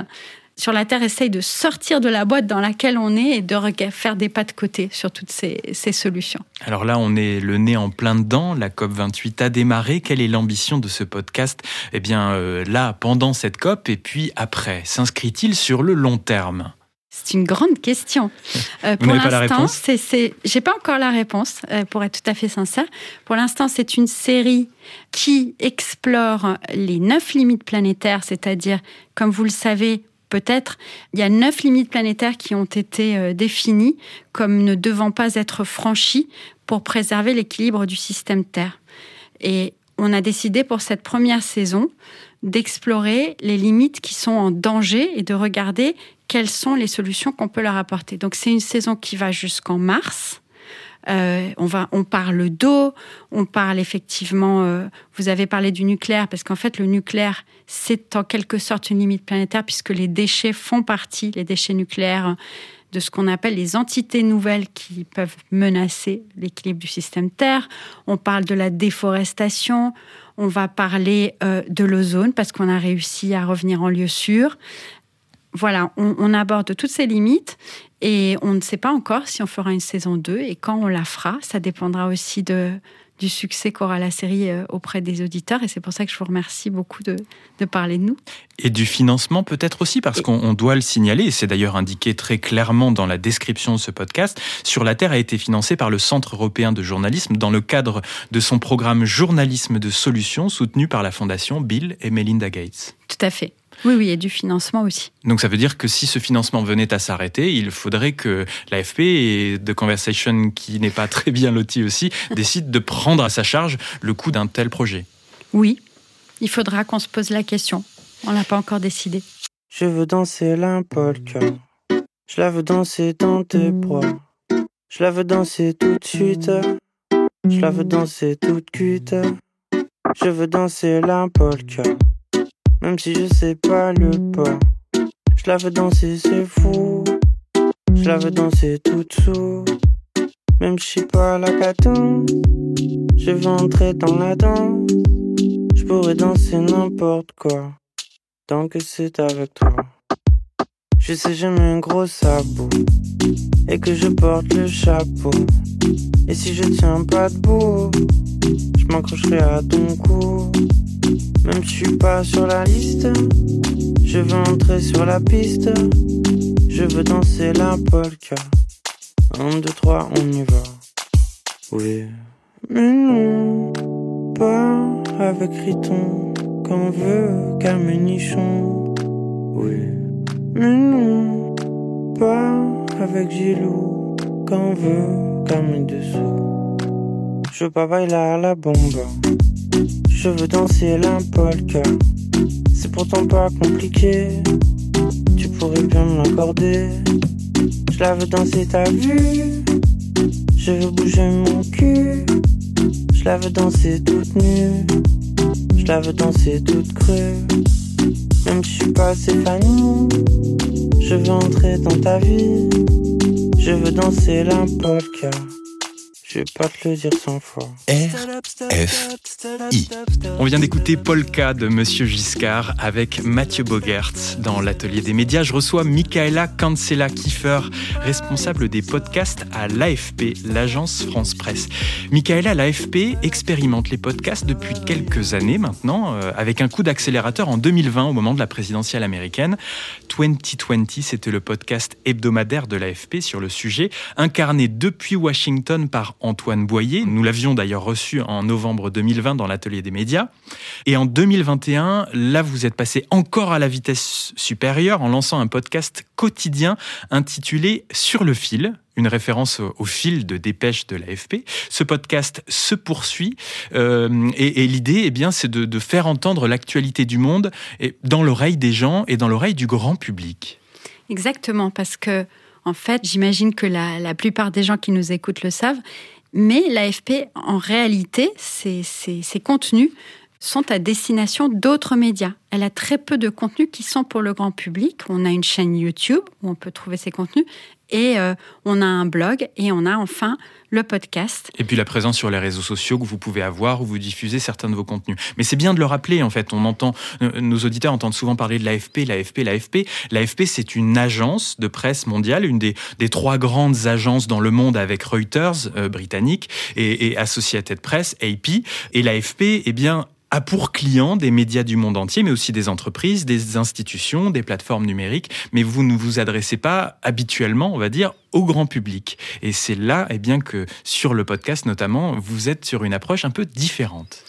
sur 0.62 0.72
la 0.72 0.84
Terre 0.84 1.02
essaye 1.02 1.28
de 1.28 1.40
sortir 1.40 2.00
de 2.00 2.08
la 2.08 2.24
boîte 2.24 2.46
dans 2.46 2.60
laquelle 2.60 2.96
on 2.96 3.16
est 3.16 3.30
et 3.30 3.42
de 3.42 3.56
faire 3.90 4.14
des 4.14 4.28
pas 4.28 4.44
de 4.44 4.52
côté 4.52 4.88
sur 4.92 5.10
toutes 5.10 5.32
ces, 5.32 5.60
solutions. 5.92 6.38
Alors 6.64 6.84
là, 6.84 6.98
on 7.00 7.16
est 7.16 7.40
le 7.40 7.58
nez 7.58 7.76
en 7.76 7.90
plein 7.90 8.14
dedans. 8.14 8.54
La 8.54 8.70
COP 8.70 8.92
28 8.92 9.42
a 9.42 9.48
démarré. 9.48 10.00
Quelle 10.00 10.20
est 10.20 10.28
l'ambition 10.28 10.78
de 10.78 10.86
ce 10.86 11.02
podcast? 11.02 11.62
Eh 11.92 11.98
bien, 11.98 12.30
euh, 12.30 12.64
là, 12.64 12.92
pendant 12.92 13.32
cette 13.32 13.56
COP 13.56 13.88
et 13.88 13.96
puis 13.96 14.30
après, 14.36 14.82
s'inscrit-il 14.84 15.56
sur 15.56 15.82
le 15.82 15.94
long 15.94 16.16
terme? 16.16 16.72
C'est 17.10 17.34
une 17.34 17.44
grande 17.44 17.80
question. 17.80 18.30
Euh, 18.84 18.96
Vous 18.98 19.06
pour 19.06 19.14
réponse? 19.14 19.80
c'est, 19.84 20.34
j'ai 20.44 20.60
pas 20.60 20.74
encore 20.74 20.98
la 20.98 21.10
réponse, 21.10 21.62
euh, 21.70 21.84
pour 21.84 22.02
être 22.02 22.20
tout 22.20 22.28
à 22.28 22.34
fait 22.34 22.48
sincère. 22.48 22.84
Pour 23.24 23.36
l'instant, 23.36 23.68
c'est 23.68 23.96
une 23.96 24.08
série 24.08 24.68
qui 25.12 25.54
explore 25.60 26.56
les 26.74 26.98
neuf 26.98 27.34
limites 27.34 27.62
planétaires, 27.62 28.24
c'est-à-dire, 28.24 28.80
comme 29.14 29.30
vous 29.30 29.44
le 29.44 29.50
savez, 29.50 30.02
peut-être, 30.32 30.78
il 31.12 31.20
y 31.20 31.22
a 31.22 31.28
neuf 31.28 31.62
limites 31.62 31.90
planétaires 31.90 32.38
qui 32.38 32.54
ont 32.54 32.64
été 32.64 33.18
euh, 33.18 33.34
définies 33.34 33.98
comme 34.32 34.64
ne 34.64 34.74
devant 34.74 35.10
pas 35.10 35.34
être 35.34 35.62
franchies 35.62 36.26
pour 36.64 36.82
préserver 36.82 37.34
l'équilibre 37.34 37.84
du 37.84 37.96
système 37.96 38.42
Terre. 38.42 38.80
Et 39.42 39.74
on 39.98 40.10
a 40.14 40.22
décidé 40.22 40.64
pour 40.64 40.80
cette 40.80 41.02
première 41.02 41.42
saison 41.42 41.90
d'explorer 42.42 43.36
les 43.40 43.58
limites 43.58 44.00
qui 44.00 44.14
sont 44.14 44.32
en 44.32 44.50
danger 44.50 45.10
et 45.18 45.22
de 45.22 45.34
regarder 45.34 45.96
quelles 46.28 46.48
sont 46.48 46.74
les 46.74 46.86
solutions 46.86 47.30
qu'on 47.30 47.48
peut 47.48 47.60
leur 47.60 47.76
apporter. 47.76 48.16
Donc 48.16 48.34
c'est 48.34 48.50
une 48.50 48.60
saison 48.60 48.96
qui 48.96 49.16
va 49.16 49.32
jusqu'en 49.32 49.76
mars. 49.76 50.41
Euh, 51.08 51.50
on 51.58 52.04
parle 52.04 52.48
d'eau, 52.50 52.94
on 53.30 53.44
parle 53.44 53.78
effectivement. 53.78 54.62
Euh, 54.62 54.86
vous 55.16 55.28
avez 55.28 55.46
parlé 55.46 55.72
du 55.72 55.84
nucléaire 55.84 56.28
parce 56.28 56.44
qu'en 56.44 56.56
fait 56.56 56.78
le 56.78 56.86
nucléaire 56.86 57.44
c'est 57.66 58.14
en 58.16 58.24
quelque 58.24 58.58
sorte 58.58 58.90
une 58.90 58.98
limite 59.00 59.24
planétaire 59.24 59.64
puisque 59.64 59.90
les 59.90 60.08
déchets 60.08 60.52
font 60.52 60.82
partie, 60.82 61.32
les 61.34 61.44
déchets 61.44 61.74
nucléaires, 61.74 62.36
de 62.92 63.00
ce 63.00 63.10
qu'on 63.10 63.26
appelle 63.26 63.54
les 63.54 63.74
entités 63.74 64.22
nouvelles 64.22 64.68
qui 64.68 65.04
peuvent 65.04 65.36
menacer 65.50 66.22
l'équilibre 66.36 66.78
du 66.78 66.86
système 66.86 67.30
Terre. 67.30 67.68
On 68.06 68.18
parle 68.18 68.44
de 68.44 68.54
la 68.54 68.70
déforestation. 68.70 69.94
On 70.36 70.46
va 70.46 70.68
parler 70.68 71.34
euh, 71.42 71.62
de 71.68 71.84
l'ozone 71.84 72.32
parce 72.34 72.52
qu'on 72.52 72.68
a 72.68 72.78
réussi 72.78 73.34
à 73.34 73.46
revenir 73.46 73.82
en 73.82 73.88
lieu 73.88 74.08
sûr 74.08 74.58
voilà, 75.54 75.92
on, 75.96 76.32
aborde 76.32 76.74
toutes 76.74 76.90
ces 76.90 77.06
limites 77.06 77.58
et 78.00 78.36
on 78.42 78.54
ne 78.54 78.60
sait 78.60 78.78
pas 78.78 78.90
encore 78.90 79.28
si 79.28 79.42
on 79.42 79.46
fera 79.46 79.72
une 79.72 79.80
saison 79.80 80.16
2 80.16 80.38
et 80.38 80.56
quand 80.56 80.76
on 80.76 80.88
la 80.88 81.04
fera. 81.04 81.38
Ça 81.42 81.60
dépendra 81.60 82.06
aussi 82.06 82.42
de, 82.42 82.72
du 83.18 83.28
succès 83.28 83.70
qu'aura 83.70 83.98
la 83.98 84.10
série 84.10 84.50
euh, 84.50 84.64
auprès 84.70 85.02
des 85.02 85.22
auditeurs 85.22 85.62
et 85.62 85.68
c'est 85.68 85.80
pour 85.80 85.92
ça 85.92 86.06
que 86.06 86.10
je 86.10 86.18
vous 86.18 86.24
remercie 86.24 86.70
beaucoup 86.70 87.02
de, 87.02 87.16
parler 87.70 87.98
de 87.98 88.04
nous. 88.04 88.16
Et 88.58 88.70
du 88.70 88.86
financement 88.86 89.44
peut-être 89.44 89.82
aussi 89.82 90.00
parce 90.00 90.20
qu'on 90.20 90.54
doit 90.54 90.74
le 90.74 90.80
signaler 90.80 91.24
et 91.24 91.30
c'est 91.30 91.46
d'ailleurs 91.46 91.76
indiqué 91.76 92.14
très 92.14 92.38
clairement 92.38 92.90
dans 92.90 93.06
la 93.06 93.18
description 93.18 93.74
de 93.74 93.78
ce 93.78 93.90
podcast. 93.90 94.40
Sur 94.64 94.84
la 94.84 94.94
Terre 94.94 95.12
a 95.12 95.18
été 95.18 95.38
financé 95.38 95.76
par 95.76 95.90
le 95.90 95.98
Centre 95.98 96.34
européen 96.34 96.72
de 96.72 96.82
journalisme 96.82 97.36
dans 97.36 97.50
le 97.50 97.60
cadre 97.60 98.02
de 98.30 98.40
son 98.40 98.58
programme 98.58 99.04
Journalisme 99.04 99.78
de 99.78 99.90
solutions 99.90 100.48
soutenu 100.48 100.88
par 100.88 101.02
la 101.02 101.12
fondation 101.12 101.60
Bill 101.60 101.96
et 102.00 102.10
Melinda 102.10 102.50
Gates. 102.50 102.96
Tout 103.06 103.24
à 103.24 103.30
fait. 103.30 103.52
Oui, 103.84 103.94
oui, 103.94 104.10
et 104.10 104.16
du 104.16 104.30
financement 104.30 104.82
aussi. 104.82 105.12
Donc 105.24 105.40
ça 105.40 105.48
veut 105.48 105.56
dire 105.56 105.76
que 105.76 105.88
si 105.88 106.06
ce 106.06 106.18
financement 106.18 106.62
venait 106.62 106.92
à 106.94 106.98
s'arrêter, 106.98 107.52
il 107.52 107.70
faudrait 107.70 108.12
que 108.12 108.46
l'AFP 108.70 109.00
et 109.00 109.58
The 109.64 109.74
Conversation, 109.74 110.50
qui 110.50 110.78
n'est 110.78 110.90
pas 110.90 111.08
très 111.08 111.30
bien 111.30 111.50
loti 111.50 111.82
aussi, 111.82 112.10
décident 112.36 112.70
de 112.70 112.78
prendre 112.78 113.24
à 113.24 113.28
sa 113.28 113.42
charge 113.42 113.78
le 114.00 114.14
coût 114.14 114.30
d'un 114.30 114.46
tel 114.46 114.70
projet. 114.70 115.04
Oui, 115.52 115.80
il 116.40 116.48
faudra 116.48 116.84
qu'on 116.84 116.98
se 116.98 117.08
pose 117.08 117.30
la 117.30 117.42
question. 117.42 117.84
On 118.26 118.32
l'a 118.32 118.44
pas 118.44 118.56
encore 118.56 118.80
décidé. 118.80 119.22
Je 119.68 119.84
veux 119.84 120.06
danser 120.06 120.56
la 120.56 120.82
Je 122.26 122.40
la 122.40 122.50
veux 122.50 122.62
danser 122.62 123.14
dans 123.14 123.42
tes 123.42 123.70
bras. 123.70 124.00
Je 124.88 125.02
la 125.02 125.10
veux 125.10 125.24
danser 125.24 125.74
tout 125.74 125.98
de 125.98 126.04
suite. 126.04 126.50
Je 127.48 127.60
la 127.60 127.70
veux 127.70 127.84
danser 127.84 128.36
toute 128.36 128.70
cuite. 128.70 129.14
Je 130.22 130.28
veux 130.28 130.46
danser 130.46 131.00
la 131.00 131.26
polka. 131.32 131.82
Même 132.82 132.98
si 132.98 133.14
je 133.14 133.32
sais 133.32 133.54
pas 133.54 133.92
le 133.92 134.10
pas. 134.32 134.58
Je 135.36 135.44
la 135.46 135.56
veux 135.56 135.70
danser, 135.70 136.18
c'est 136.18 136.44
fou. 136.44 137.04
Je 137.94 138.08
la 138.08 138.18
veux 138.18 138.32
danser 138.32 138.80
toute 138.80 139.12
sous. 139.12 139.64
Même 140.60 140.76
si 140.80 140.86
je 140.86 140.90
suis 140.90 141.06
pas 141.06 141.38
la 141.38 141.52
caton. 141.52 142.26
Je 143.16 143.30
veux 143.30 143.46
entrer 143.46 143.94
dans 143.94 144.18
la 144.18 144.34
danse. 144.34 144.90
Je 145.76 145.84
pourrais 145.84 146.16
danser 146.16 146.58
n'importe 146.58 147.30
quoi. 147.32 147.72
Tant 148.48 148.66
que 148.66 148.80
c'est 148.80 149.20
avec 149.20 149.54
toi. 149.54 149.76
Je 151.12 151.16
sais, 151.18 151.34
j'ai 151.34 151.46
un 151.46 151.78
gros 151.78 152.06
sabot. 152.06 152.70
Et 153.68 153.78
que 153.78 153.94
je 153.94 154.08
porte 154.08 154.54
le 154.54 154.66
chapeau. 154.66 155.30
Et 156.26 156.32
si 156.32 156.54
je 156.54 156.62
tiens 156.62 157.04
pas 157.04 157.28
debout, 157.28 157.90
je 158.78 158.86
m'accrocherai 158.86 159.40
à 159.40 159.60
ton 159.60 159.94
cou. 159.96 160.50
Même 161.44 161.62
si 161.64 161.68
je 161.68 161.84
suis 161.84 161.96
pas 161.98 162.24
sur 162.24 162.46
la 162.46 162.64
liste, 162.64 163.08
je 164.02 164.20
veux 164.20 164.38
entrer 164.48 164.80
sur 164.80 165.04
la 165.04 165.20
piste. 165.20 165.68
Je 166.70 166.84
veux 166.84 167.04
danser 167.04 167.52
la 167.52 167.76
polka. 167.90 168.36
Un, 169.38 169.60
deux, 169.60 169.74
trois, 169.76 170.08
on 170.18 170.32
y 170.32 170.44
va. 170.44 170.62
Oui, 171.72 172.04
mais 172.70 172.90
non, 172.90 173.70
pas 174.32 174.80
avec 175.18 175.50
Riton, 175.62 176.32
qu'on 176.64 176.88
veut 176.88 177.58
nichon. 177.98 178.94
Oui, 179.54 180.01
Mais 180.54 180.76
non, 180.76 181.54
pas 182.18 182.60
avec 183.00 183.30
Gilou, 183.30 184.16
quand 184.46 184.70
on 184.70 184.74
veut 184.74 185.44
calmer 185.46 185.84
dessous. 185.84 186.76
Je 187.52 187.64
veux 187.64 187.70
pas 187.70 187.86
bailer 187.86 188.38
la 188.40 188.54
bombe, 188.54 188.74
je 190.08 190.28
veux 190.28 190.48
danser 190.48 190.98
la 190.98 191.18
polka. 191.32 191.82
C'est 192.74 192.92
pourtant 192.92 193.26
pas 193.26 193.48
compliqué, 193.62 194.42
tu 195.36 195.48
pourrais 195.48 195.82
bien 195.82 196.04
me 196.04 196.18
l'accorder. 196.18 196.88
Je 197.90 197.98
la 198.00 198.14
veux 198.14 198.26
danser, 198.26 198.66
ta 198.66 198.84
vue, 198.84 199.64
je 200.56 200.72
veux 200.72 200.90
bouger 200.90 201.30
mon 201.30 201.62
cul. 201.62 202.26
Je 203.14 203.24
la 203.24 203.38
veux 203.38 203.50
danser 203.50 204.02
toute 204.02 204.34
nue, 204.34 204.84
je 205.76 205.86
la 205.86 206.00
veux 206.00 206.12
danser 206.12 206.62
toute 206.62 206.92
crue. 206.92 207.46
Même 208.46 208.64
si 208.64 208.70
je 208.72 208.82
suis 208.82 208.92
pas 208.92 209.14
Stéphanie, 209.14 210.08
je 211.00 211.14
veux 211.14 211.30
entrer 211.30 211.78
dans 211.78 211.98
ta 212.00 212.18
vie. 212.18 212.68
Je 213.58 213.72
veux 213.72 213.92
danser 213.92 214.44
la 214.44 214.64
polka. 214.80 215.30
Je 216.32 216.38
vais 216.38 216.44
pas 216.58 216.66
te 216.66 216.88
le 216.88 216.96
dire 216.96 217.12
100 217.12 217.40
fois. 217.40 217.68
I. 217.90 218.08
On 220.38 220.44
vient 220.44 220.58
d'écouter 220.58 220.96
Polka 220.96 221.52
de 221.52 221.68
Monsieur 221.68 222.06
Giscard 222.06 222.74
avec 222.78 223.22
Mathieu 223.22 223.64
Bogert. 223.64 224.12
Dans 224.38 224.62
l'atelier 224.62 225.02
des 225.02 225.12
médias, 225.12 225.42
je 225.42 225.52
reçois 225.52 225.84
Michaela 225.84 226.48
Cancela 226.48 227.10
Kiefer, 227.10 227.60
responsable 228.00 228.70
des 228.70 228.80
podcasts 228.80 229.44
à 229.52 229.68
l'AFP, 229.68 230.32
l'agence 230.46 231.04
France 231.04 231.34
Presse. 231.34 231.68
Michaela, 232.10 232.54
l'AFP 232.54 233.18
expérimente 233.22 233.90
les 233.90 233.98
podcasts 233.98 234.46
depuis 234.46 234.74
quelques 234.86 235.34
années 235.34 235.58
maintenant, 235.58 236.14
euh, 236.14 236.32
avec 236.34 236.62
un 236.62 236.68
coup 236.68 236.82
d'accélérateur 236.82 237.50
en 237.50 237.58
2020 237.58 238.04
au 238.04 238.12
moment 238.14 238.32
de 238.32 238.38
la 238.38 238.46
présidentielle 238.46 239.02
américaine. 239.02 239.58
2020, 240.16 241.02
c'était 241.02 241.30
le 241.30 241.40
podcast 241.40 241.98
hebdomadaire 242.06 242.68
de 242.68 242.76
l'AFP 242.76 243.20
sur 243.20 243.38
le 243.38 243.50
sujet, 243.50 243.90
incarné 244.16 244.68
depuis 244.68 245.16
Washington 245.16 245.90
par 245.90 246.16
Antoine 246.22 246.66
Boyer. 246.66 247.04
Nous 247.04 247.22
l'avions 247.22 247.54
d'ailleurs 247.54 247.84
reçu 247.84 248.20
en 248.20 248.42
novembre 248.42 248.90
2020 248.90 249.34
dans 249.34 249.46
l'atelier 249.46 249.82
des 249.82 249.90
médias. 249.90 250.28
Et 250.86 250.96
en 250.96 251.04
2021, 251.04 252.06
là, 252.12 252.42
vous 252.42 252.66
êtes 252.66 252.74
passé 252.74 253.06
encore 253.10 253.52
à 253.52 253.58
la 253.58 253.68
vitesse 253.68 254.32
supérieure 254.36 255.02
en 255.02 255.08
lançant 255.08 255.40
un 255.40 255.46
podcast 255.46 256.04
quotidien 256.16 256.76
intitulé 257.10 257.84
Sur 257.92 258.24
le 258.24 258.34
fil, 258.34 258.74
une 258.96 259.08
référence 259.08 259.60
au 259.78 259.84
fil 259.84 260.26
de 260.26 260.36
dépêche 260.36 260.86
de 260.86 260.96
l'AFP. 260.96 261.44
Ce 261.70 261.84
podcast 261.84 262.42
se 262.48 262.74
poursuit 262.74 263.36
euh, 263.74 264.30
et, 264.36 264.66
l'idée, 264.66 265.02
eh 265.04 265.10
bien, 265.10 265.30
c'est 265.30 265.50
de, 265.50 265.78
faire 265.78 266.06
entendre 266.06 266.46
l'actualité 266.48 267.04
du 267.04 267.18
monde 267.18 267.50
dans 268.04 268.22
l'oreille 268.22 268.56
des 268.56 268.72
gens 268.72 269.04
et 269.08 269.16
dans 269.16 269.28
l'oreille 269.28 269.54
du 269.54 269.66
grand 269.66 269.96
public. 269.96 270.60
Exactement, 271.08 271.70
parce 271.70 271.96
que 271.96 272.26
en 272.64 272.74
fait, 272.74 273.02
j'imagine 273.04 273.54
que 273.54 273.66
la, 273.66 274.14
plupart 274.14 274.50
des 274.50 274.62
gens 274.62 274.76
qui 274.76 274.92
nous 274.92 275.12
écoutent 275.12 275.42
le 275.42 275.50
savent, 275.50 275.80
mais 276.32 276.62
l'AFP, 276.70 277.28
en 277.34 277.58
réalité, 277.58 278.30
ses, 278.36 278.82
ses, 278.82 279.22
ses 279.22 279.40
sont 280.42 280.70
à 280.70 280.78
destination 280.78 281.48
d'autres 281.48 281.96
médias. 281.96 282.32
Elle 282.50 282.62
a 282.62 282.70
très 282.70 282.98
peu 282.98 283.16
de 283.16 283.28
contenus 283.28 283.68
qui 283.72 283.82
sont 283.82 284.04
pour 284.04 284.22
le 284.22 284.34
grand 284.34 284.50
public. 284.50 285.02
On 285.08 285.24
a 285.24 285.30
une 285.30 285.44
chaîne 285.44 285.76
YouTube 285.76 286.22
où 286.42 286.50
on 286.50 286.54
peut 286.54 286.72
trouver 286.72 286.96
ses 286.96 287.10
contenus 287.10 287.46
et 287.90 288.18
euh, 288.18 288.34
on 288.64 288.82
a 288.82 288.86
un 288.86 289.06
blog 289.06 289.48
et 289.56 289.70
on 289.70 289.86
a 289.86 289.96
enfin 289.96 290.36
le 290.70 290.82
podcast. 290.82 291.50
Et 291.58 291.64
puis 291.64 291.76
la 291.76 291.84
présence 291.84 292.16
sur 292.16 292.30
les 292.30 292.38
réseaux 292.38 292.62
sociaux 292.62 292.98
que 292.98 293.04
vous 293.04 293.18
pouvez 293.18 293.42
avoir 293.42 293.82
où 293.82 293.84
vous 293.84 293.98
diffusez 293.98 294.38
certains 294.38 294.70
de 294.70 294.74
vos 294.74 294.84
contenus. 294.84 295.18
Mais 295.36 295.44
c'est 295.44 295.56
bien 295.56 295.74
de 295.74 295.78
le 295.78 295.84
rappeler 295.84 296.22
en 296.22 296.30
fait. 296.30 296.52
On 296.52 296.64
entend, 296.64 296.94
euh, 297.20 297.40
nos 297.40 297.58
auditeurs 297.58 297.92
entendent 297.92 298.14
souvent 298.14 298.34
parler 298.34 298.58
de 298.58 298.64
l'AFP, 298.64 299.06
l'AFP, 299.06 299.44
l'AFP. 299.44 299.88
L'AFP 300.10 300.44
c'est 300.46 300.74
une 300.74 300.98
agence 300.98 301.60
de 301.60 301.68
presse 301.68 302.06
mondiale, 302.06 302.46
une 302.46 302.58
des, 302.58 302.74
des, 302.98 303.10
trois 303.10 303.38
grandes 303.38 303.86
agences 303.86 304.26
dans 304.26 304.40
le 304.40 304.50
monde 304.50 304.76
avec 304.76 305.02
Reuters 305.02 305.68
euh, 305.76 305.88
britannique 305.88 306.48
et, 306.74 307.08
et 307.08 307.16
Associated 307.18 307.80
Press, 307.80 308.16
AP. 308.22 308.64
Et 308.92 309.02
l'AFP, 309.02 309.62
eh 309.64 309.72
bien 309.72 310.06
a 310.32 310.40
pour 310.40 310.72
clients 310.72 311.14
des 311.14 311.30
médias 311.30 311.62
du 311.62 311.76
monde 311.76 311.98
entier, 311.98 312.22
mais 312.22 312.30
aussi 312.30 312.52
des 312.52 312.70
entreprises, 312.70 313.26
des 313.26 313.58
institutions, 313.58 314.30
des 314.30 314.42
plateformes 314.42 314.86
numériques. 314.86 315.30
Mais 315.52 315.62
vous 315.62 315.82
ne 315.82 315.94
vous 315.94 316.18
adressez 316.18 316.56
pas 316.56 316.98
habituellement, 317.02 317.74
on 317.74 317.78
va 317.78 317.90
dire, 317.90 318.14
au 318.32 318.44
grand 318.46 318.64
public. 318.64 319.18
Et 319.42 319.52
c'est 319.52 319.74
là, 319.74 320.06
eh 320.08 320.18
bien, 320.18 320.40
que 320.40 320.64
sur 320.84 321.12
le 321.12 321.26
podcast 321.26 321.66
notamment, 321.66 322.18
vous 322.18 322.48
êtes 322.48 322.64
sur 322.64 322.82
une 322.84 322.94
approche 322.94 323.26
un 323.26 323.30
peu 323.30 323.44
différente. 323.44 324.24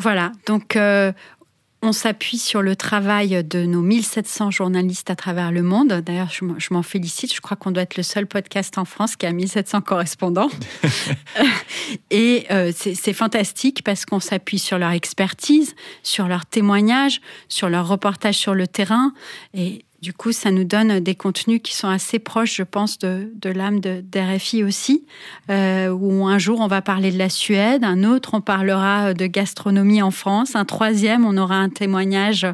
Voilà. 0.00 0.32
Donc, 0.46 0.74
euh, 0.74 1.12
on 1.82 1.92
s'appuie 1.92 2.38
sur 2.38 2.60
le 2.60 2.74
travail 2.74 3.44
de 3.44 3.64
nos 3.64 3.82
1700 3.82 4.50
journalistes 4.50 5.10
à 5.10 5.16
travers 5.16 5.52
le 5.52 5.62
monde. 5.62 5.92
D'ailleurs, 6.04 6.30
je 6.30 6.72
m'en 6.72 6.82
félicite. 6.82 7.32
Je 7.32 7.40
crois 7.40 7.56
qu'on 7.56 7.70
doit 7.70 7.84
être 7.84 7.96
le 7.96 8.02
seul 8.02 8.26
podcast 8.26 8.78
en 8.78 8.84
France 8.84 9.14
qui 9.14 9.26
a 9.26 9.32
1700 9.32 9.82
correspondants. 9.82 10.50
Et 12.10 12.46
euh, 12.50 12.72
c'est 12.74 13.12
fantastique 13.12 13.82
parce 13.84 14.04
qu'on 14.04 14.20
s'appuie 14.20 14.58
sur 14.58 14.78
leur 14.78 14.90
expertise, 14.90 15.74
sur 16.02 16.26
leurs 16.26 16.46
témoignages, 16.46 17.20
sur 17.48 17.68
leurs 17.68 17.86
reportages 17.86 18.36
sur 18.36 18.54
le 18.54 18.66
terrain. 18.66 19.12
Et 19.54 19.84
du 20.00 20.12
coup, 20.12 20.30
ça 20.30 20.52
nous 20.52 20.62
donne 20.62 21.00
des 21.00 21.16
contenus 21.16 21.60
qui 21.62 21.74
sont 21.74 21.88
assez 21.88 22.20
proches, 22.20 22.54
je 22.54 22.62
pense, 22.62 22.98
de, 22.98 23.32
de 23.34 23.50
l'âme 23.50 23.80
d'RFI 23.80 24.62
aussi, 24.62 25.04
euh, 25.50 25.88
où 25.88 26.26
un 26.26 26.38
jour 26.38 26.60
on 26.60 26.68
va 26.68 26.82
parler 26.82 27.10
de 27.10 27.18
la 27.18 27.28
Suède, 27.28 27.82
un 27.82 28.04
autre 28.04 28.34
on 28.34 28.40
parlera 28.40 29.12
de 29.12 29.26
gastronomie 29.26 30.00
en 30.00 30.12
France, 30.12 30.54
un 30.54 30.64
troisième 30.64 31.24
on 31.24 31.36
aura 31.36 31.56
un 31.56 31.68
témoignage 31.68 32.46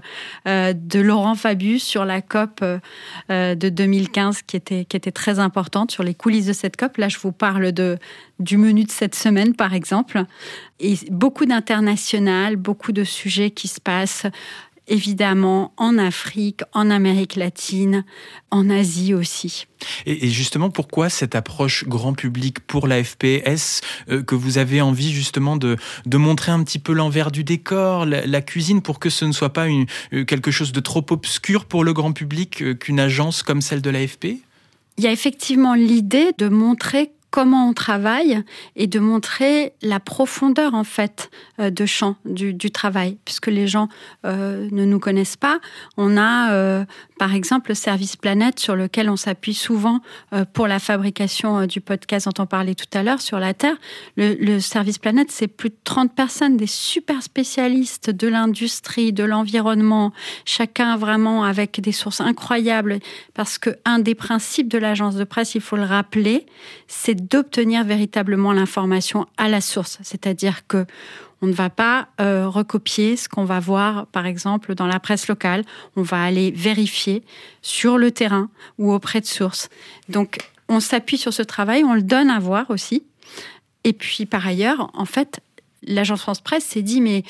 euh, 0.48 0.72
de 0.72 1.00
Laurent 1.00 1.34
Fabius 1.34 1.82
sur 1.82 2.06
la 2.06 2.22
COP 2.22 2.62
euh, 2.62 3.54
de 3.54 3.68
2015 3.68 4.40
qui 4.42 4.56
était, 4.56 4.86
qui 4.86 4.96
était 4.96 5.12
très 5.12 5.38
importante, 5.38 5.90
sur 5.90 6.02
les 6.02 6.14
coulisses 6.14 6.46
de 6.46 6.54
cette 6.54 6.78
COP. 6.78 6.96
Là, 6.96 7.08
je 7.08 7.18
vous 7.18 7.32
parle 7.32 7.72
de, 7.72 7.98
du 8.38 8.56
menu 8.56 8.84
de 8.84 8.90
cette 8.90 9.14
semaine, 9.14 9.54
par 9.54 9.74
exemple. 9.74 10.24
Et 10.80 10.96
beaucoup 11.10 11.44
d'international, 11.44 12.56
beaucoup 12.56 12.92
de 12.92 13.04
sujets 13.04 13.50
qui 13.50 13.68
se 13.68 13.80
passent 13.80 14.26
évidemment 14.88 15.73
en 15.76 15.99
Afrique, 15.99 16.62
en 16.73 16.91
Amérique 16.91 17.37
latine, 17.37 18.05
en 18.50 18.71
Asie 18.71 19.14
aussi. 19.14 19.67
Et, 20.07 20.31
justement, 20.31 20.71
pourquoi 20.71 21.09
cette 21.09 21.35
approche 21.35 21.85
grand 21.87 22.14
public 22.14 22.61
pour 22.61 22.87
la 22.87 23.03
FPS 23.03 23.81
euh, 24.09 24.23
que 24.23 24.35
vous 24.35 24.59
avez 24.59 24.81
envie 24.81 25.12
justement 25.12 25.57
de, 25.57 25.76
de 26.07 26.17
montrer 26.17 26.53
un 26.53 26.62
petit 26.62 26.79
peu 26.79 26.93
l'envers 26.93 27.31
du 27.31 27.45
décor, 27.45 28.07
la, 28.07 28.26
la, 28.26 28.41
cuisine, 28.41 28.83
pour 28.83 28.99
que 28.99 29.11
ce 29.11 29.25
ne 29.25 29.33
soit 29.33 29.53
pas 29.53 29.67
une, 29.67 29.87
euh, 30.12 30.25
quelque 30.25 30.50
chose 30.50 30.73
de 30.73 30.81
trop 30.81 31.05
obscur 31.11 31.64
pour 31.67 31.85
le 31.85 31.93
grand 31.93 32.12
public 32.12 32.62
euh, 32.62 32.75
qu'une 32.75 33.00
agence 33.00 33.43
comme 33.43 33.61
celle 33.61 33.83
de 33.83 33.91
l'AFP? 33.91 34.38
Il 34.97 35.05
y 35.05 35.07
a 35.07 35.12
effectivement 35.12 35.75
l'idée 35.75 36.31
de 36.38 36.49
montrer 36.49 37.11
comment 37.35 37.69
on 37.69 37.73
travaille 37.73 38.45
et 38.76 38.87
de 38.87 39.00
montrer 39.00 39.73
la 39.83 39.99
profondeur 39.99 40.73
en 40.73 40.85
fait 40.85 41.33
euh, 41.59 41.69
de 41.69 41.85
champ 41.85 42.14
du, 42.25 42.71
travail, 42.71 43.19
puisque 43.25 43.49
les 43.49 43.67
gens 43.67 43.88
euh, 44.25 44.69
ne 44.71 44.85
nous 44.85 45.00
connaissent 45.00 45.37
pas. 45.37 45.59
On 45.97 46.17
a 46.17 46.53
euh, 46.53 46.85
par 47.19 47.35
exemple 47.35 47.71
le 47.71 47.75
service 47.75 48.14
Planète 48.14 48.61
sur 48.61 48.76
lequel 48.76 49.11
on 49.11 49.17
s'appuie 49.17 49.55
souvent 49.55 49.99
pour 50.53 50.69
la 50.69 50.79
fabrication 50.79 51.67
du 51.67 51.81
podcast 51.81 52.26
dont 52.26 52.45
on 52.45 52.47
parlait 52.47 52.76
tout 52.76 52.87
à 52.97 53.03
l'heure 53.03 53.21
sur 53.21 53.41
la 53.41 53.53
Terre. 53.53 53.76
Le, 54.17 54.35
le 54.35 54.61
service 54.61 54.99
Planète, 54.99 55.33
c'est 55.33 55.49
plus 55.49 55.71
de 55.71 55.76
30 55.83 56.14
personnes, 56.14 56.57
des 56.57 56.69
super 56.69 57.21
spécialistes 57.21 58.11
de 58.11 58.29
l'industrie, 58.29 59.12
de 59.12 59.25
l'environnement, 59.25 60.12
chacun 60.45 60.97
vraiment 60.97 61.43
avec 61.43 61.81
des 61.81 61.93
sources 61.93 62.21
incroyables, 62.21 63.00
parce 63.35 63.59
que 63.59 63.71
un 63.85 63.99
des 63.99 64.14
principes 64.14 64.69
de 64.69 64.79
l'agence 64.79 65.17
de 65.17 65.25
presse, 65.25 65.57
il 65.57 65.61
faut 65.61 65.76
le 65.76 65.83
rappeler, 65.83 66.47
c'est 66.87 67.24
d'obtenir 67.31 67.85
véritablement 67.85 68.52
l'information 68.52 69.26
à 69.37 69.49
la 69.49 69.61
source. 69.61 69.99
C'est-à-dire 70.02 70.66
que 70.66 70.87
on 71.43 71.47
ne 71.47 71.52
va 71.52 71.69
pas 71.69 72.09
euh, 72.23 72.49
recopier 72.49 73.16
ce 73.16 73.28
qu'on 73.28 73.45
va 73.45 73.61
voir, 73.61 74.07
par 74.07 74.25
exemple, 74.25 74.75
dans 74.75 74.87
la 74.87 74.99
presse 74.99 75.28
locale. 75.28 75.62
On 75.95 76.02
va 76.02 76.23
aller 76.23 76.50
vérifier 76.50 77.23
sur 77.61 77.99
le 77.99 78.11
terrain 78.11 78.49
ou 78.78 78.93
auprès 78.93 79.21
de 79.21 79.26
sources. 79.26 79.69
Donc, 80.09 80.38
on 80.69 80.81
s'appuie 80.81 81.19
sur 81.19 81.35
ce 81.35 81.43
travail, 81.43 81.85
on 81.85 81.93
le 81.93 82.02
donne 82.02 82.31
à 82.31 82.38
voir 82.38 82.71
aussi. 82.71 83.04
Et 83.85 83.93
puis, 83.93 84.25
par 84.25 84.47
ailleurs, 84.47 84.90
en 84.95 85.04
fait, 85.04 85.40
l'agence 85.83 86.23
France 86.23 86.40
Presse 86.40 86.64
s'est 86.64 86.83
dit, 86.83 87.02
mais 87.02 87.25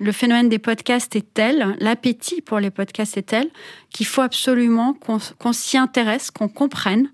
le 0.00 0.10
phénomène 0.10 0.48
des 0.48 0.58
podcasts 0.58 1.14
est 1.14 1.32
tel, 1.32 1.76
l'appétit 1.78 2.40
pour 2.40 2.58
les 2.58 2.70
podcasts 2.70 3.16
est 3.16 3.22
tel, 3.22 3.48
qu'il 3.90 4.06
faut 4.06 4.22
absolument 4.22 4.94
qu'on 4.94 5.18
qu 5.18 5.52
s'y 5.52 5.78
intéresse, 5.78 6.32
qu'on 6.32 6.48
comprenne 6.48 7.08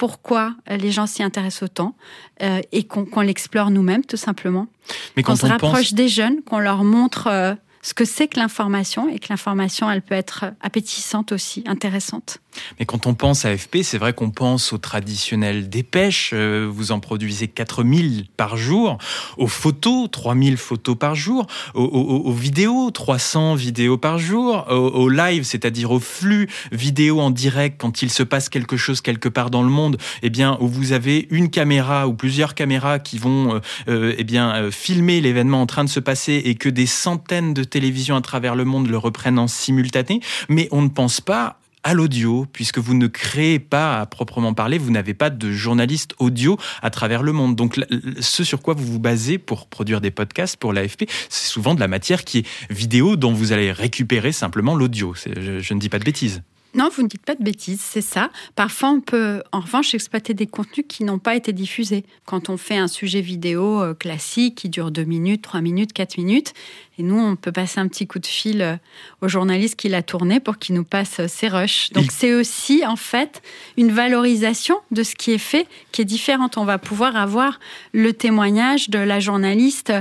pourquoi 0.00 0.54
les 0.66 0.90
gens 0.90 1.06
s'y 1.06 1.22
intéressent 1.22 1.64
autant 1.64 1.94
euh, 2.42 2.62
et 2.72 2.84
qu'on 2.84 3.04
qu 3.04 3.22
l'explore 3.22 3.70
nous-mêmes, 3.70 4.02
tout 4.02 4.16
simplement. 4.16 4.66
Mais 5.14 5.22
quand 5.22 5.34
on 5.34 5.36
se 5.36 5.44
rapproche 5.44 5.90
pense... 5.90 5.92
des 5.92 6.08
jeunes, 6.08 6.40
qu'on 6.40 6.58
leur 6.58 6.84
montre 6.84 7.26
euh, 7.26 7.54
ce 7.82 7.94
que 7.94 8.04
c'est 8.04 8.28
que 8.28 8.38
l'information 8.38 9.08
et 9.08 9.18
que 9.18 9.28
l'information, 9.30 9.90
elle 9.90 10.02
peut 10.02 10.14
être 10.14 10.44
appétissante 10.60 11.32
aussi, 11.32 11.64
intéressante. 11.66 12.38
Mais 12.78 12.84
quand 12.84 13.06
on 13.06 13.14
pense 13.14 13.44
à 13.44 13.50
AFP, 13.50 13.78
c'est 13.82 13.98
vrai 13.98 14.12
qu'on 14.12 14.30
pense 14.30 14.72
aux 14.72 14.78
traditionnelles 14.78 15.68
dépêches. 15.68 16.32
Euh, 16.34 16.68
vous 16.70 16.92
en 16.92 17.00
produisez 17.00 17.48
4000 17.48 18.26
par 18.36 18.56
jour. 18.56 18.98
Aux 19.38 19.46
photos, 19.46 20.10
3000 20.10 20.56
photos 20.56 20.96
par 20.96 21.14
jour. 21.14 21.46
Aux, 21.74 22.32
vidéos, 22.32 22.90
300 22.90 23.54
vidéos 23.54 23.98
par 23.98 24.18
jour. 24.18 24.66
Aux, 24.70 25.08
live, 25.08 25.44
c'est-à-dire 25.44 25.90
au 25.90 26.00
flux 26.00 26.48
vidéo 26.72 27.20
en 27.20 27.30
direct 27.30 27.80
quand 27.80 28.02
il 28.02 28.10
se 28.10 28.22
passe 28.22 28.48
quelque 28.48 28.76
chose 28.76 29.00
quelque 29.00 29.28
part 29.28 29.50
dans 29.50 29.62
le 29.62 29.68
monde, 29.68 29.96
eh 30.22 30.30
bien, 30.30 30.56
où 30.60 30.68
vous 30.68 30.92
avez 30.92 31.28
une 31.30 31.50
caméra 31.50 32.08
ou 32.08 32.14
plusieurs 32.14 32.54
caméras 32.54 32.98
qui 32.98 33.18
vont 33.18 33.54
euh, 33.54 33.60
euh, 33.88 34.14
eh 34.18 34.24
bien, 34.24 34.70
filmer 34.70 35.20
l'événement 35.20 35.62
en 35.62 35.66
train 35.66 35.84
de 35.84 35.88
se 35.88 36.00
passer 36.00 36.42
et 36.44 36.54
que 36.54 36.68
des 36.68 36.86
centaines 36.86 37.54
de 37.54 37.64
télévisions 37.70 38.16
à 38.16 38.20
travers 38.20 38.54
le 38.54 38.64
monde 38.64 38.88
le 38.88 38.98
reprennent 38.98 39.38
en 39.38 39.48
simultané. 39.48 40.20
Mais 40.48 40.68
on 40.70 40.82
ne 40.82 40.88
pense 40.88 41.20
pas 41.20 41.60
à 41.82 41.94
l'audio, 41.94 42.46
puisque 42.52 42.78
vous 42.78 42.94
ne 42.94 43.06
créez 43.06 43.58
pas 43.58 44.00
à 44.00 44.06
proprement 44.06 44.52
parler, 44.52 44.78
vous 44.78 44.90
n'avez 44.90 45.14
pas 45.14 45.30
de 45.30 45.50
journaliste 45.50 46.14
audio 46.18 46.58
à 46.82 46.90
travers 46.90 47.22
le 47.22 47.32
monde. 47.32 47.56
Donc 47.56 47.80
ce 48.20 48.44
sur 48.44 48.60
quoi 48.60 48.74
vous 48.74 48.84
vous 48.84 48.98
basez 48.98 49.38
pour 49.38 49.66
produire 49.66 50.00
des 50.00 50.10
podcasts 50.10 50.56
pour 50.56 50.72
l'AFP, 50.72 51.04
c'est 51.28 51.48
souvent 51.48 51.74
de 51.74 51.80
la 51.80 51.88
matière 51.88 52.24
qui 52.24 52.38
est 52.38 52.46
vidéo 52.70 53.16
dont 53.16 53.32
vous 53.32 53.52
allez 53.52 53.72
récupérer 53.72 54.32
simplement 54.32 54.74
l'audio. 54.74 55.14
Je, 55.14 55.60
je 55.60 55.74
ne 55.74 55.80
dis 55.80 55.88
pas 55.88 55.98
de 55.98 56.04
bêtises. 56.04 56.42
Non, 56.74 56.88
vous 56.94 57.02
ne 57.02 57.08
dites 57.08 57.24
pas 57.24 57.34
de 57.34 57.42
bêtises, 57.42 57.80
c'est 57.80 58.00
ça. 58.00 58.30
Parfois, 58.54 58.90
on 58.90 59.00
peut 59.00 59.42
en 59.50 59.60
revanche 59.60 59.92
exploiter 59.94 60.34
des 60.34 60.46
contenus 60.46 60.86
qui 60.88 61.02
n'ont 61.02 61.18
pas 61.18 61.34
été 61.34 61.52
diffusés. 61.52 62.04
Quand 62.26 62.48
on 62.48 62.56
fait 62.56 62.76
un 62.76 62.86
sujet 62.86 63.20
vidéo 63.20 63.82
euh, 63.82 63.94
classique 63.94 64.54
qui 64.54 64.68
dure 64.68 64.92
2 64.92 65.02
minutes, 65.02 65.42
3 65.42 65.62
minutes, 65.62 65.92
4 65.92 66.16
minutes, 66.18 66.54
et 67.00 67.02
nous, 67.02 67.18
on 67.18 67.34
peut 67.34 67.50
passer 67.50 67.80
un 67.80 67.88
petit 67.88 68.06
coup 68.06 68.18
de 68.18 68.26
fil 68.26 68.62
euh, 68.62 68.76
au 69.20 69.28
journaliste 69.28 69.76
qui 69.76 69.88
l'a 69.88 70.02
tourné 70.02 70.38
pour 70.38 70.58
qu'il 70.58 70.74
nous 70.74 70.84
passe 70.84 71.20
euh, 71.20 71.28
ses 71.28 71.48
rushs. 71.48 71.90
Donc, 71.92 72.12
c'est 72.12 72.34
aussi, 72.34 72.84
en 72.86 72.96
fait, 72.96 73.42
une 73.76 73.90
valorisation 73.90 74.76
de 74.90 75.02
ce 75.02 75.14
qui 75.16 75.32
est 75.32 75.38
fait 75.38 75.66
qui 75.92 76.02
est 76.02 76.04
différente. 76.04 76.56
On 76.56 76.64
va 76.64 76.78
pouvoir 76.78 77.16
avoir 77.16 77.58
le 77.92 78.12
témoignage 78.12 78.90
de 78.90 78.98
la 78.98 79.18
journaliste 79.18 79.92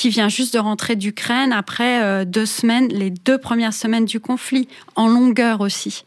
qui 0.00 0.08
vient 0.08 0.30
juste 0.30 0.54
de 0.54 0.58
rentrer 0.58 0.96
d'Ukraine 0.96 1.52
après 1.52 2.02
euh, 2.02 2.24
deux 2.24 2.46
semaines, 2.46 2.88
les 2.88 3.10
deux 3.10 3.36
premières 3.36 3.74
semaines 3.74 4.06
du 4.06 4.18
conflit, 4.18 4.66
en 4.96 5.08
longueur 5.08 5.60
aussi. 5.60 6.04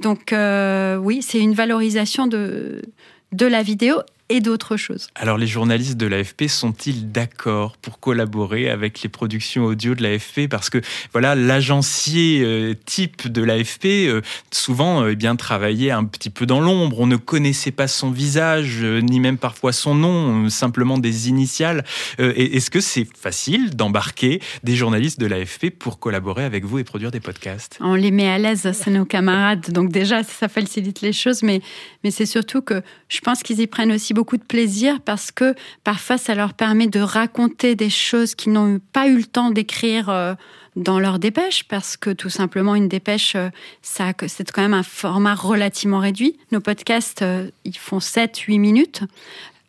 Donc 0.00 0.32
euh, 0.32 0.96
oui, 0.96 1.22
c'est 1.22 1.38
une 1.38 1.54
valorisation 1.54 2.26
de, 2.26 2.82
de 3.30 3.46
la 3.46 3.62
vidéo 3.62 4.00
et 4.28 4.40
d'autres 4.40 4.76
choses. 4.76 5.08
Alors 5.14 5.38
les 5.38 5.46
journalistes 5.46 5.96
de 5.96 6.06
l'AFP 6.06 6.48
sont-ils 6.48 7.12
d'accord 7.12 7.76
pour 7.76 8.00
collaborer 8.00 8.68
avec 8.68 9.02
les 9.02 9.08
productions 9.08 9.64
audio 9.64 9.94
de 9.94 10.02
l'AFP 10.02 10.48
Parce 10.48 10.68
que 10.68 10.78
voilà, 11.12 11.34
l'agencier 11.34 12.42
euh, 12.42 12.74
type 12.84 13.28
de 13.28 13.42
l'AFP, 13.42 13.84
euh, 13.86 14.20
souvent 14.50 15.02
euh, 15.02 15.10
eh 15.12 15.16
bien 15.16 15.36
travaillait 15.36 15.92
un 15.92 16.04
petit 16.04 16.30
peu 16.30 16.44
dans 16.44 16.60
l'ombre. 16.60 17.00
On 17.00 17.06
ne 17.06 17.16
connaissait 17.16 17.70
pas 17.70 17.86
son 17.86 18.10
visage, 18.10 18.82
ni 18.82 19.20
même 19.20 19.38
parfois 19.38 19.72
son 19.72 19.94
nom, 19.94 20.48
simplement 20.48 20.98
des 20.98 21.28
initiales. 21.28 21.84
Est-ce 22.18 22.70
que 22.70 22.80
c'est 22.80 23.06
facile 23.16 23.76
d'embarquer 23.76 24.40
des 24.64 24.74
journalistes 24.74 25.20
de 25.20 25.26
l'AFP 25.26 25.70
pour 25.70 25.98
collaborer 25.98 26.44
avec 26.44 26.64
vous 26.64 26.78
et 26.78 26.84
produire 26.84 27.10
des 27.10 27.20
podcasts? 27.20 27.78
On 27.80 27.94
les 27.94 28.10
met 28.10 28.28
à 28.28 28.38
l'aise, 28.38 28.70
c'est 28.72 28.90
nos 28.90 29.04
camarades. 29.04 29.70
Donc 29.70 29.90
déjà, 29.90 30.22
ça 30.24 30.48
facilite 30.48 31.00
les 31.00 31.12
choses, 31.12 31.42
mais, 31.42 31.60
mais 32.02 32.10
c'est 32.10 32.26
surtout 32.26 32.62
que 32.62 32.82
je 33.08 33.20
pense 33.20 33.42
qu'ils 33.42 33.60
y 33.60 33.66
prennent 33.66 33.92
aussi 33.92 34.14
beaucoup 34.16 34.38
de 34.38 34.44
plaisir 34.44 35.00
parce 35.04 35.30
que 35.30 35.54
parfois 35.84 36.16
ça 36.16 36.34
leur 36.34 36.54
permet 36.54 36.86
de 36.86 37.00
raconter 37.00 37.76
des 37.76 37.90
choses 37.90 38.34
qu'ils 38.34 38.52
n'ont 38.52 38.80
pas 38.94 39.08
eu 39.08 39.18
le 39.18 39.24
temps 39.24 39.50
d'écrire 39.50 40.08
euh, 40.08 40.34
dans 40.74 40.98
leur 40.98 41.18
dépêche 41.18 41.64
parce 41.64 41.98
que 41.98 42.08
tout 42.08 42.30
simplement 42.30 42.74
une 42.74 42.88
dépêche 42.88 43.34
euh, 43.36 43.50
ça 43.82 44.14
c'est 44.26 44.50
quand 44.50 44.62
même 44.62 44.72
un 44.72 44.82
format 44.82 45.34
relativement 45.34 45.98
réduit. 45.98 46.38
Nos 46.50 46.60
podcasts 46.60 47.20
euh, 47.20 47.50
ils 47.64 47.76
font 47.76 48.00
7 48.00 48.38
8 48.38 48.58
minutes. 48.58 49.02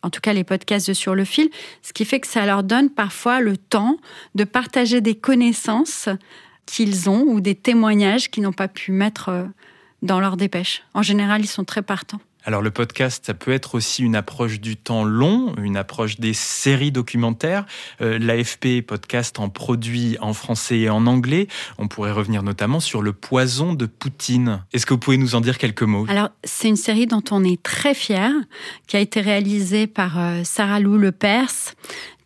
En 0.02 0.10
tout 0.10 0.20
cas, 0.20 0.32
les 0.32 0.44
podcasts 0.44 0.86
de 0.88 0.94
Sur 0.94 1.14
le 1.16 1.24
fil, 1.24 1.50
ce 1.82 1.92
qui 1.92 2.04
fait 2.04 2.20
que 2.20 2.28
ça 2.28 2.46
leur 2.46 2.62
donne 2.62 2.88
parfois 2.88 3.40
le 3.40 3.56
temps 3.56 3.98
de 4.36 4.44
partager 4.44 5.00
des 5.00 5.16
connaissances 5.16 6.08
qu'ils 6.66 7.10
ont 7.10 7.24
ou 7.26 7.40
des 7.40 7.56
témoignages 7.56 8.30
qu'ils 8.30 8.44
n'ont 8.44 8.52
pas 8.52 8.68
pu 8.68 8.92
mettre 8.92 9.48
dans 10.02 10.20
leur 10.20 10.36
dépêche. 10.36 10.84
En 10.94 11.02
général, 11.02 11.40
ils 11.42 11.48
sont 11.48 11.64
très 11.64 11.82
partants. 11.82 12.20
Alors 12.48 12.62
le 12.62 12.70
podcast, 12.70 13.26
ça 13.26 13.34
peut 13.34 13.52
être 13.52 13.74
aussi 13.74 14.02
une 14.02 14.16
approche 14.16 14.58
du 14.58 14.78
temps 14.78 15.04
long, 15.04 15.54
une 15.62 15.76
approche 15.76 16.18
des 16.18 16.32
séries 16.32 16.90
documentaires. 16.90 17.66
Euh, 18.00 18.18
L'AFP 18.18 18.80
podcast 18.80 19.38
en 19.38 19.50
produit 19.50 20.16
en 20.22 20.32
français 20.32 20.78
et 20.78 20.88
en 20.88 21.06
anglais. 21.06 21.46
On 21.76 21.88
pourrait 21.88 22.10
revenir 22.10 22.42
notamment 22.42 22.80
sur 22.80 23.02
le 23.02 23.12
poison 23.12 23.74
de 23.74 23.84
Poutine. 23.84 24.64
Est-ce 24.72 24.86
que 24.86 24.94
vous 24.94 24.98
pouvez 24.98 25.18
nous 25.18 25.34
en 25.34 25.42
dire 25.42 25.58
quelques 25.58 25.82
mots? 25.82 26.06
Alors 26.08 26.30
c'est 26.42 26.68
une 26.68 26.76
série 26.76 27.06
dont 27.06 27.22
on 27.32 27.44
est 27.44 27.62
très 27.62 27.92
fier, 27.92 28.32
qui 28.86 28.96
a 28.96 29.00
été 29.00 29.20
réalisée 29.20 29.86
par 29.86 30.18
euh, 30.18 30.40
Sarah 30.42 30.80
Lou 30.80 30.96
Lepers. 30.96 31.74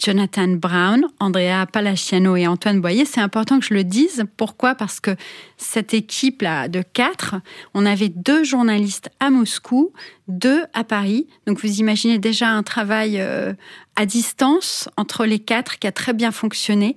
Jonathan 0.02 0.48
Brown, 0.48 1.06
Andrea 1.20 1.66
Palaciano 1.66 2.34
et 2.34 2.46
Antoine 2.46 2.80
Boyer. 2.80 3.04
C'est 3.04 3.20
important 3.20 3.60
que 3.60 3.66
je 3.66 3.74
le 3.74 3.84
dise. 3.84 4.24
Pourquoi? 4.36 4.74
Parce 4.74 4.98
que 4.98 5.14
cette 5.56 5.94
équipe-là 5.94 6.68
de 6.68 6.82
quatre, 6.82 7.36
on 7.74 7.86
avait 7.86 8.08
deux 8.08 8.42
journalistes 8.42 9.10
à 9.20 9.30
Moscou, 9.30 9.92
deux 10.26 10.64
à 10.72 10.82
Paris. 10.82 11.28
Donc 11.46 11.60
vous 11.60 11.78
imaginez 11.78 12.18
déjà 12.18 12.48
un 12.48 12.64
travail 12.64 13.20
euh, 13.20 13.52
à 13.94 14.04
distance 14.04 14.88
entre 14.96 15.24
les 15.24 15.38
quatre 15.38 15.78
qui 15.78 15.86
a 15.86 15.92
très 15.92 16.14
bien 16.14 16.32
fonctionné. 16.32 16.96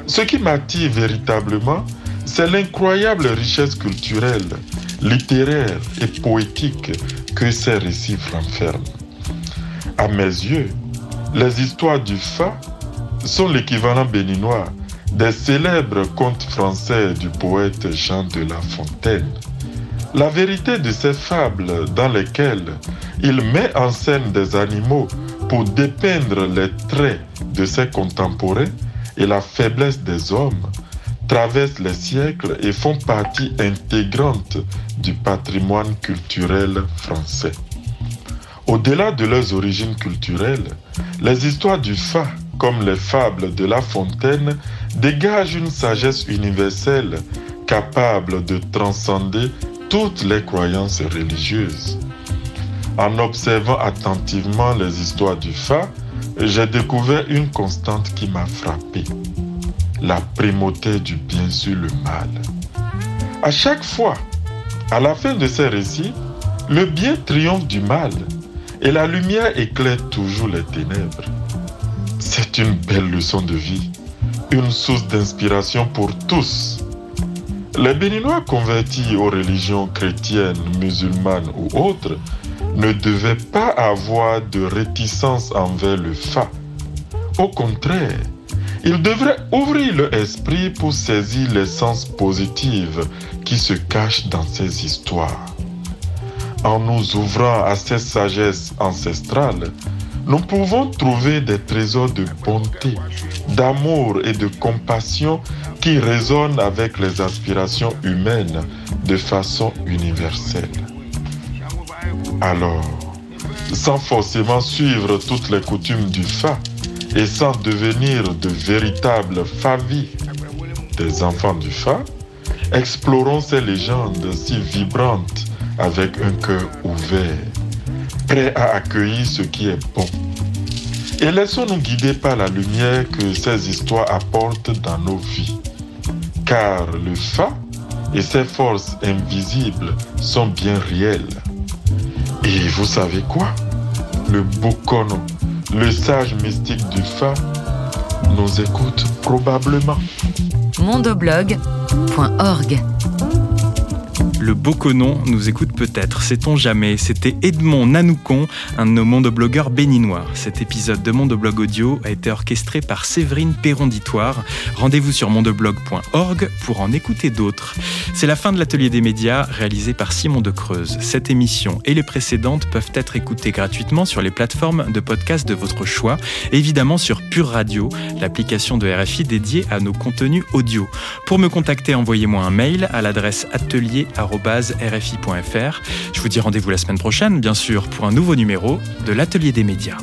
ce 0.08 0.22
qui 0.22 0.38
m'attire 0.38 0.90
véritablement, 0.92 1.84
c'est 2.26 2.50
l'incroyable 2.50 3.28
richesse 3.28 3.76
culturelle, 3.76 4.48
littéraire 5.02 5.80
et 6.00 6.08
poétique 6.08 6.94
que 7.36 7.52
ces 7.52 7.78
récits 7.78 8.18
renferment. 8.32 8.86
À 9.98 10.08
mes 10.08 10.24
yeux, 10.24 10.70
les 11.34 11.62
histoires 11.62 12.00
du 12.00 12.18
Fa 12.18 12.60
sont 13.26 13.48
l'équivalent 13.48 14.06
béninois 14.06 14.66
des 15.14 15.32
célèbres 15.32 16.06
contes 16.16 16.44
français 16.44 17.14
du 17.14 17.30
poète 17.30 17.92
Jean 17.92 18.24
de 18.26 18.42
La 18.42 18.62
Fontaine. 18.62 19.30
La 20.14 20.30
vérité 20.30 20.80
de 20.80 20.92
ces 20.92 21.14
fables 21.14 21.90
dans 21.96 22.10
lesquelles 22.10 22.74
il 23.22 23.42
met 23.42 23.76
en 23.76 23.92
scène 23.92 24.32
des 24.32 24.56
animaux 24.56 25.08
pour 25.48 25.64
dépeindre 25.64 26.48
les 26.48 26.72
traits 26.88 27.22
de 27.54 27.66
ses 27.66 27.88
contemporains 27.90 28.72
et 29.18 29.26
la 29.26 29.42
faiblesse 29.42 30.00
des 30.00 30.32
hommes 30.32 30.68
traversent 31.28 31.80
les 31.80 31.94
siècles 31.94 32.58
et 32.62 32.72
font 32.72 32.98
partie 33.06 33.54
intégrante 33.60 34.58
du 34.98 35.14
patrimoine 35.14 35.96
culturel 35.98 36.84
français. 36.98 37.52
Au-delà 38.70 39.12
de 39.12 39.26
leurs 39.26 39.56
origines 39.56 39.96
culturelles, 39.96 40.68
les 41.24 41.48
histoires 41.48 41.80
du 41.80 41.96
Fa, 41.96 42.28
comme 42.60 42.86
les 42.86 42.98
fables 42.98 43.56
de 43.56 43.66
La 43.66 43.82
Fontaine, 43.82 44.60
dégagent 44.98 45.56
une 45.56 45.72
sagesse 45.72 46.28
universelle 46.28 47.18
capable 47.66 48.46
de 48.46 48.60
transcender 48.72 49.50
toutes 49.90 50.24
les 50.24 50.46
croyances 50.46 51.02
religieuses. 51.02 51.98
En 53.00 53.18
observant 53.18 53.80
attentivement 53.80 54.76
les 54.76 55.02
histoires 55.02 55.38
du 55.38 55.52
Fa, 55.52 55.90
j'ai 56.38 56.68
découvert 56.68 57.26
une 57.28 57.50
constante 57.50 58.14
qui 58.14 58.30
m'a 58.30 58.46
frappé. 58.46 59.04
La 60.00 60.22
primauté 60.36 61.00
du 61.00 61.16
bien 61.16 61.50
sur 61.50 61.76
le 61.76 61.88
mal. 62.04 62.30
À 63.42 63.50
chaque 63.50 63.84
fois, 63.84 64.14
à 64.92 65.00
la 65.00 65.16
fin 65.16 65.34
de 65.34 65.48
ces 65.48 65.70
récits, 65.70 66.14
le 66.70 66.86
bien 66.86 67.16
triomphe 67.26 67.66
du 67.66 67.80
mal 67.80 68.12
et 68.82 68.92
la 68.92 69.08
lumière 69.08 69.58
éclaire 69.58 70.10
toujours 70.10 70.48
les 70.48 70.64
ténèbres. 70.64 71.24
C'est 72.20 72.58
une 72.58 72.74
belle 72.74 73.10
leçon 73.10 73.42
de 73.42 73.56
vie, 73.56 73.92
une 74.52 74.72
source 74.72 75.08
d'inspiration 75.08 75.86
pour 75.88 76.16
tous. 76.28 76.84
Les 77.78 77.94
Béninois 77.94 78.42
convertis 78.42 79.16
aux 79.16 79.30
religions 79.30 79.88
chrétiennes, 79.88 80.58
musulmanes 80.80 81.50
ou 81.56 81.78
autres 81.78 82.18
ne 82.76 82.92
devaient 82.94 83.36
pas 83.36 83.70
avoir 83.70 84.42
de 84.42 84.64
réticence 84.64 85.52
envers 85.54 85.98
le 85.98 86.14
Fa. 86.14 86.50
Au 87.38 87.48
contraire, 87.48 88.20
ils 88.84 89.02
devraient 89.02 89.40
ouvrir 89.52 89.96
leur 89.96 90.14
esprit 90.14 90.70
pour 90.70 90.94
saisir 90.94 91.52
l'essence 91.54 92.06
positive 92.06 93.08
qui 93.46 93.58
se 93.58 93.74
cache 93.74 94.28
dans 94.28 94.44
ces 94.44 94.86
histoires 94.86 95.46
en 96.64 96.80
nous 96.80 97.16
ouvrant 97.16 97.64
à 97.64 97.76
cette 97.76 98.00
sagesse 98.00 98.74
ancestrale, 98.80 99.72
nous 100.26 100.40
pouvons 100.40 100.88
trouver 100.92 101.42
des 101.42 101.60
trésors 101.60 102.12
de 102.12 102.26
bonté, 102.46 102.96
d'amour 103.50 104.20
et 104.24 104.34
de 104.34 104.48
compassion 104.48 105.42
qui 105.82 105.98
résonnent 105.98 106.60
avec 106.60 107.00
les 107.00 107.22
aspirations 107.22 107.94
humaines 108.04 108.64
de 109.06 109.18
façon 109.18 109.74
universelle. 109.86 110.70
Alors, 112.42 112.84
sans 113.74 113.98
forcément 113.98 114.62
suivre 114.62 115.18
toutes 115.18 115.50
les 115.50 115.62
coutumes 115.62 116.10
du 116.10 116.24
Fa 116.24 116.60
et 117.16 117.26
sans 117.26 117.54
devenir 117.64 118.36
de 118.36 118.50
véritables 118.50 119.46
favis 119.46 120.10
des 120.98 121.24
enfants 121.24 121.56
du 121.56 121.72
Fa, 121.72 122.04
explorons 122.72 123.42
ces 123.42 123.62
légendes 123.62 124.32
si 124.34 124.60
vibrantes 124.60 125.49
avec 125.80 126.18
un 126.22 126.32
cœur 126.46 126.70
ouvert. 126.84 127.38
prêt 128.28 128.54
à 128.56 128.76
accueillir 128.76 129.26
ce 129.26 129.42
qui 129.42 129.70
est 129.70 129.80
bon. 129.96 130.06
Et 131.22 131.32
laissons-nous 131.32 131.78
guider 131.78 132.14
par 132.14 132.36
la 132.36 132.48
lumière 132.48 133.06
que 133.10 133.34
ces 133.34 133.70
histoires 133.70 134.06
apportent 134.12 134.72
dans 134.82 134.98
nos 135.00 135.18
vies. 135.18 135.58
Car 136.46 136.86
le 136.92 137.16
Fa 137.16 137.50
et 138.14 138.22
ses 138.22 138.44
forces 138.44 138.98
invisibles 139.04 139.96
sont 140.22 140.48
bien 140.48 140.78
réelles. 140.80 141.28
Et 142.44 142.68
vous 142.70 142.86
savez 142.86 143.24
quoi? 143.28 143.48
Le 144.32 144.44
Bokono, 144.44 145.20
le 145.76 145.92
sage 145.92 146.36
mystique 146.36 146.88
du 146.90 147.02
Fa, 147.02 147.34
nous 148.38 148.62
écoute 148.62 149.06
probablement. 149.22 149.98
mondoblog.org 150.80 152.80
le 154.40 154.54
Boconon 154.54 155.20
nous 155.26 155.50
écoute 155.50 155.74
peut-être, 155.74 156.22
sait-on 156.22 156.56
jamais. 156.56 156.98
C'était 156.98 157.36
Edmond 157.42 157.86
Nanoukon, 157.86 158.48
un 158.78 158.86
de 158.86 158.92
nos 158.92 159.06
mondoblogueurs 159.06 159.70
béninois. 159.70 160.26
Cet 160.34 160.62
épisode 160.62 161.04
de 161.04 161.12
Mondoblog 161.12 161.60
Audio 161.60 162.00
a 162.04 162.10
été 162.10 162.32
orchestré 162.32 162.82
par 162.82 163.06
Séverine 163.06 163.54
Perronditoire. 163.54 164.44
Rendez-vous 164.76 165.12
sur 165.12 165.30
mondoblog.org 165.30 166.50
pour 166.64 166.82
en 166.82 166.92
écouter 166.92 167.30
d'autres. 167.30 167.76
C'est 168.14 168.28
la 168.28 168.36
fin 168.36 168.54
de 168.54 168.60
l'atelier 168.60 168.90
des 168.90 169.02
médias 169.02 169.44
réalisé 169.44 169.94
par 169.94 170.14
Simon 170.14 170.42
de 170.42 170.52
Creuse. 170.52 170.98
Cette 171.02 171.30
émission 171.30 171.80
et 171.86 171.94
les 171.94 172.04
précédentes 172.04 172.68
peuvent 172.70 172.92
être 172.94 173.16
écoutées 173.16 173.52
gratuitement 173.52 174.06
sur 174.06 174.22
les 174.22 174.32
plateformes 174.32 174.92
de 174.92 175.00
podcast 175.00 175.48
de 175.48 175.54
votre 175.54 175.86
choix, 175.86 176.18
évidemment 176.52 176.98
sur 176.98 177.22
Pure 177.30 177.50
Radio, 177.50 177.90
l'application 178.20 178.78
de 178.78 178.90
RFI 178.90 179.24
dédiée 179.24 179.66
à 179.70 179.80
nos 179.80 179.94
contenus 179.94 180.44
audio. 180.54 180.88
Pour 181.26 181.40
me 181.40 181.50
contacter, 181.50 181.96
envoyez-moi 181.96 182.44
un 182.44 182.52
mail 182.52 182.88
à 182.92 183.02
l'adresse 183.02 183.48
atelier 183.52 184.08
Je 186.14 186.22
vous 186.22 186.30
dis 186.30 186.40
rendez-vous 186.40 186.70
la 186.70 186.78
semaine 186.78 186.98
prochaine, 186.98 187.40
bien 187.40 187.54
sûr, 187.54 187.88
pour 187.88 188.06
un 188.06 188.12
nouveau 188.12 188.36
numéro 188.36 188.80
de 189.06 189.12
l'Atelier 189.12 189.52
des 189.52 189.64
médias. 189.64 189.98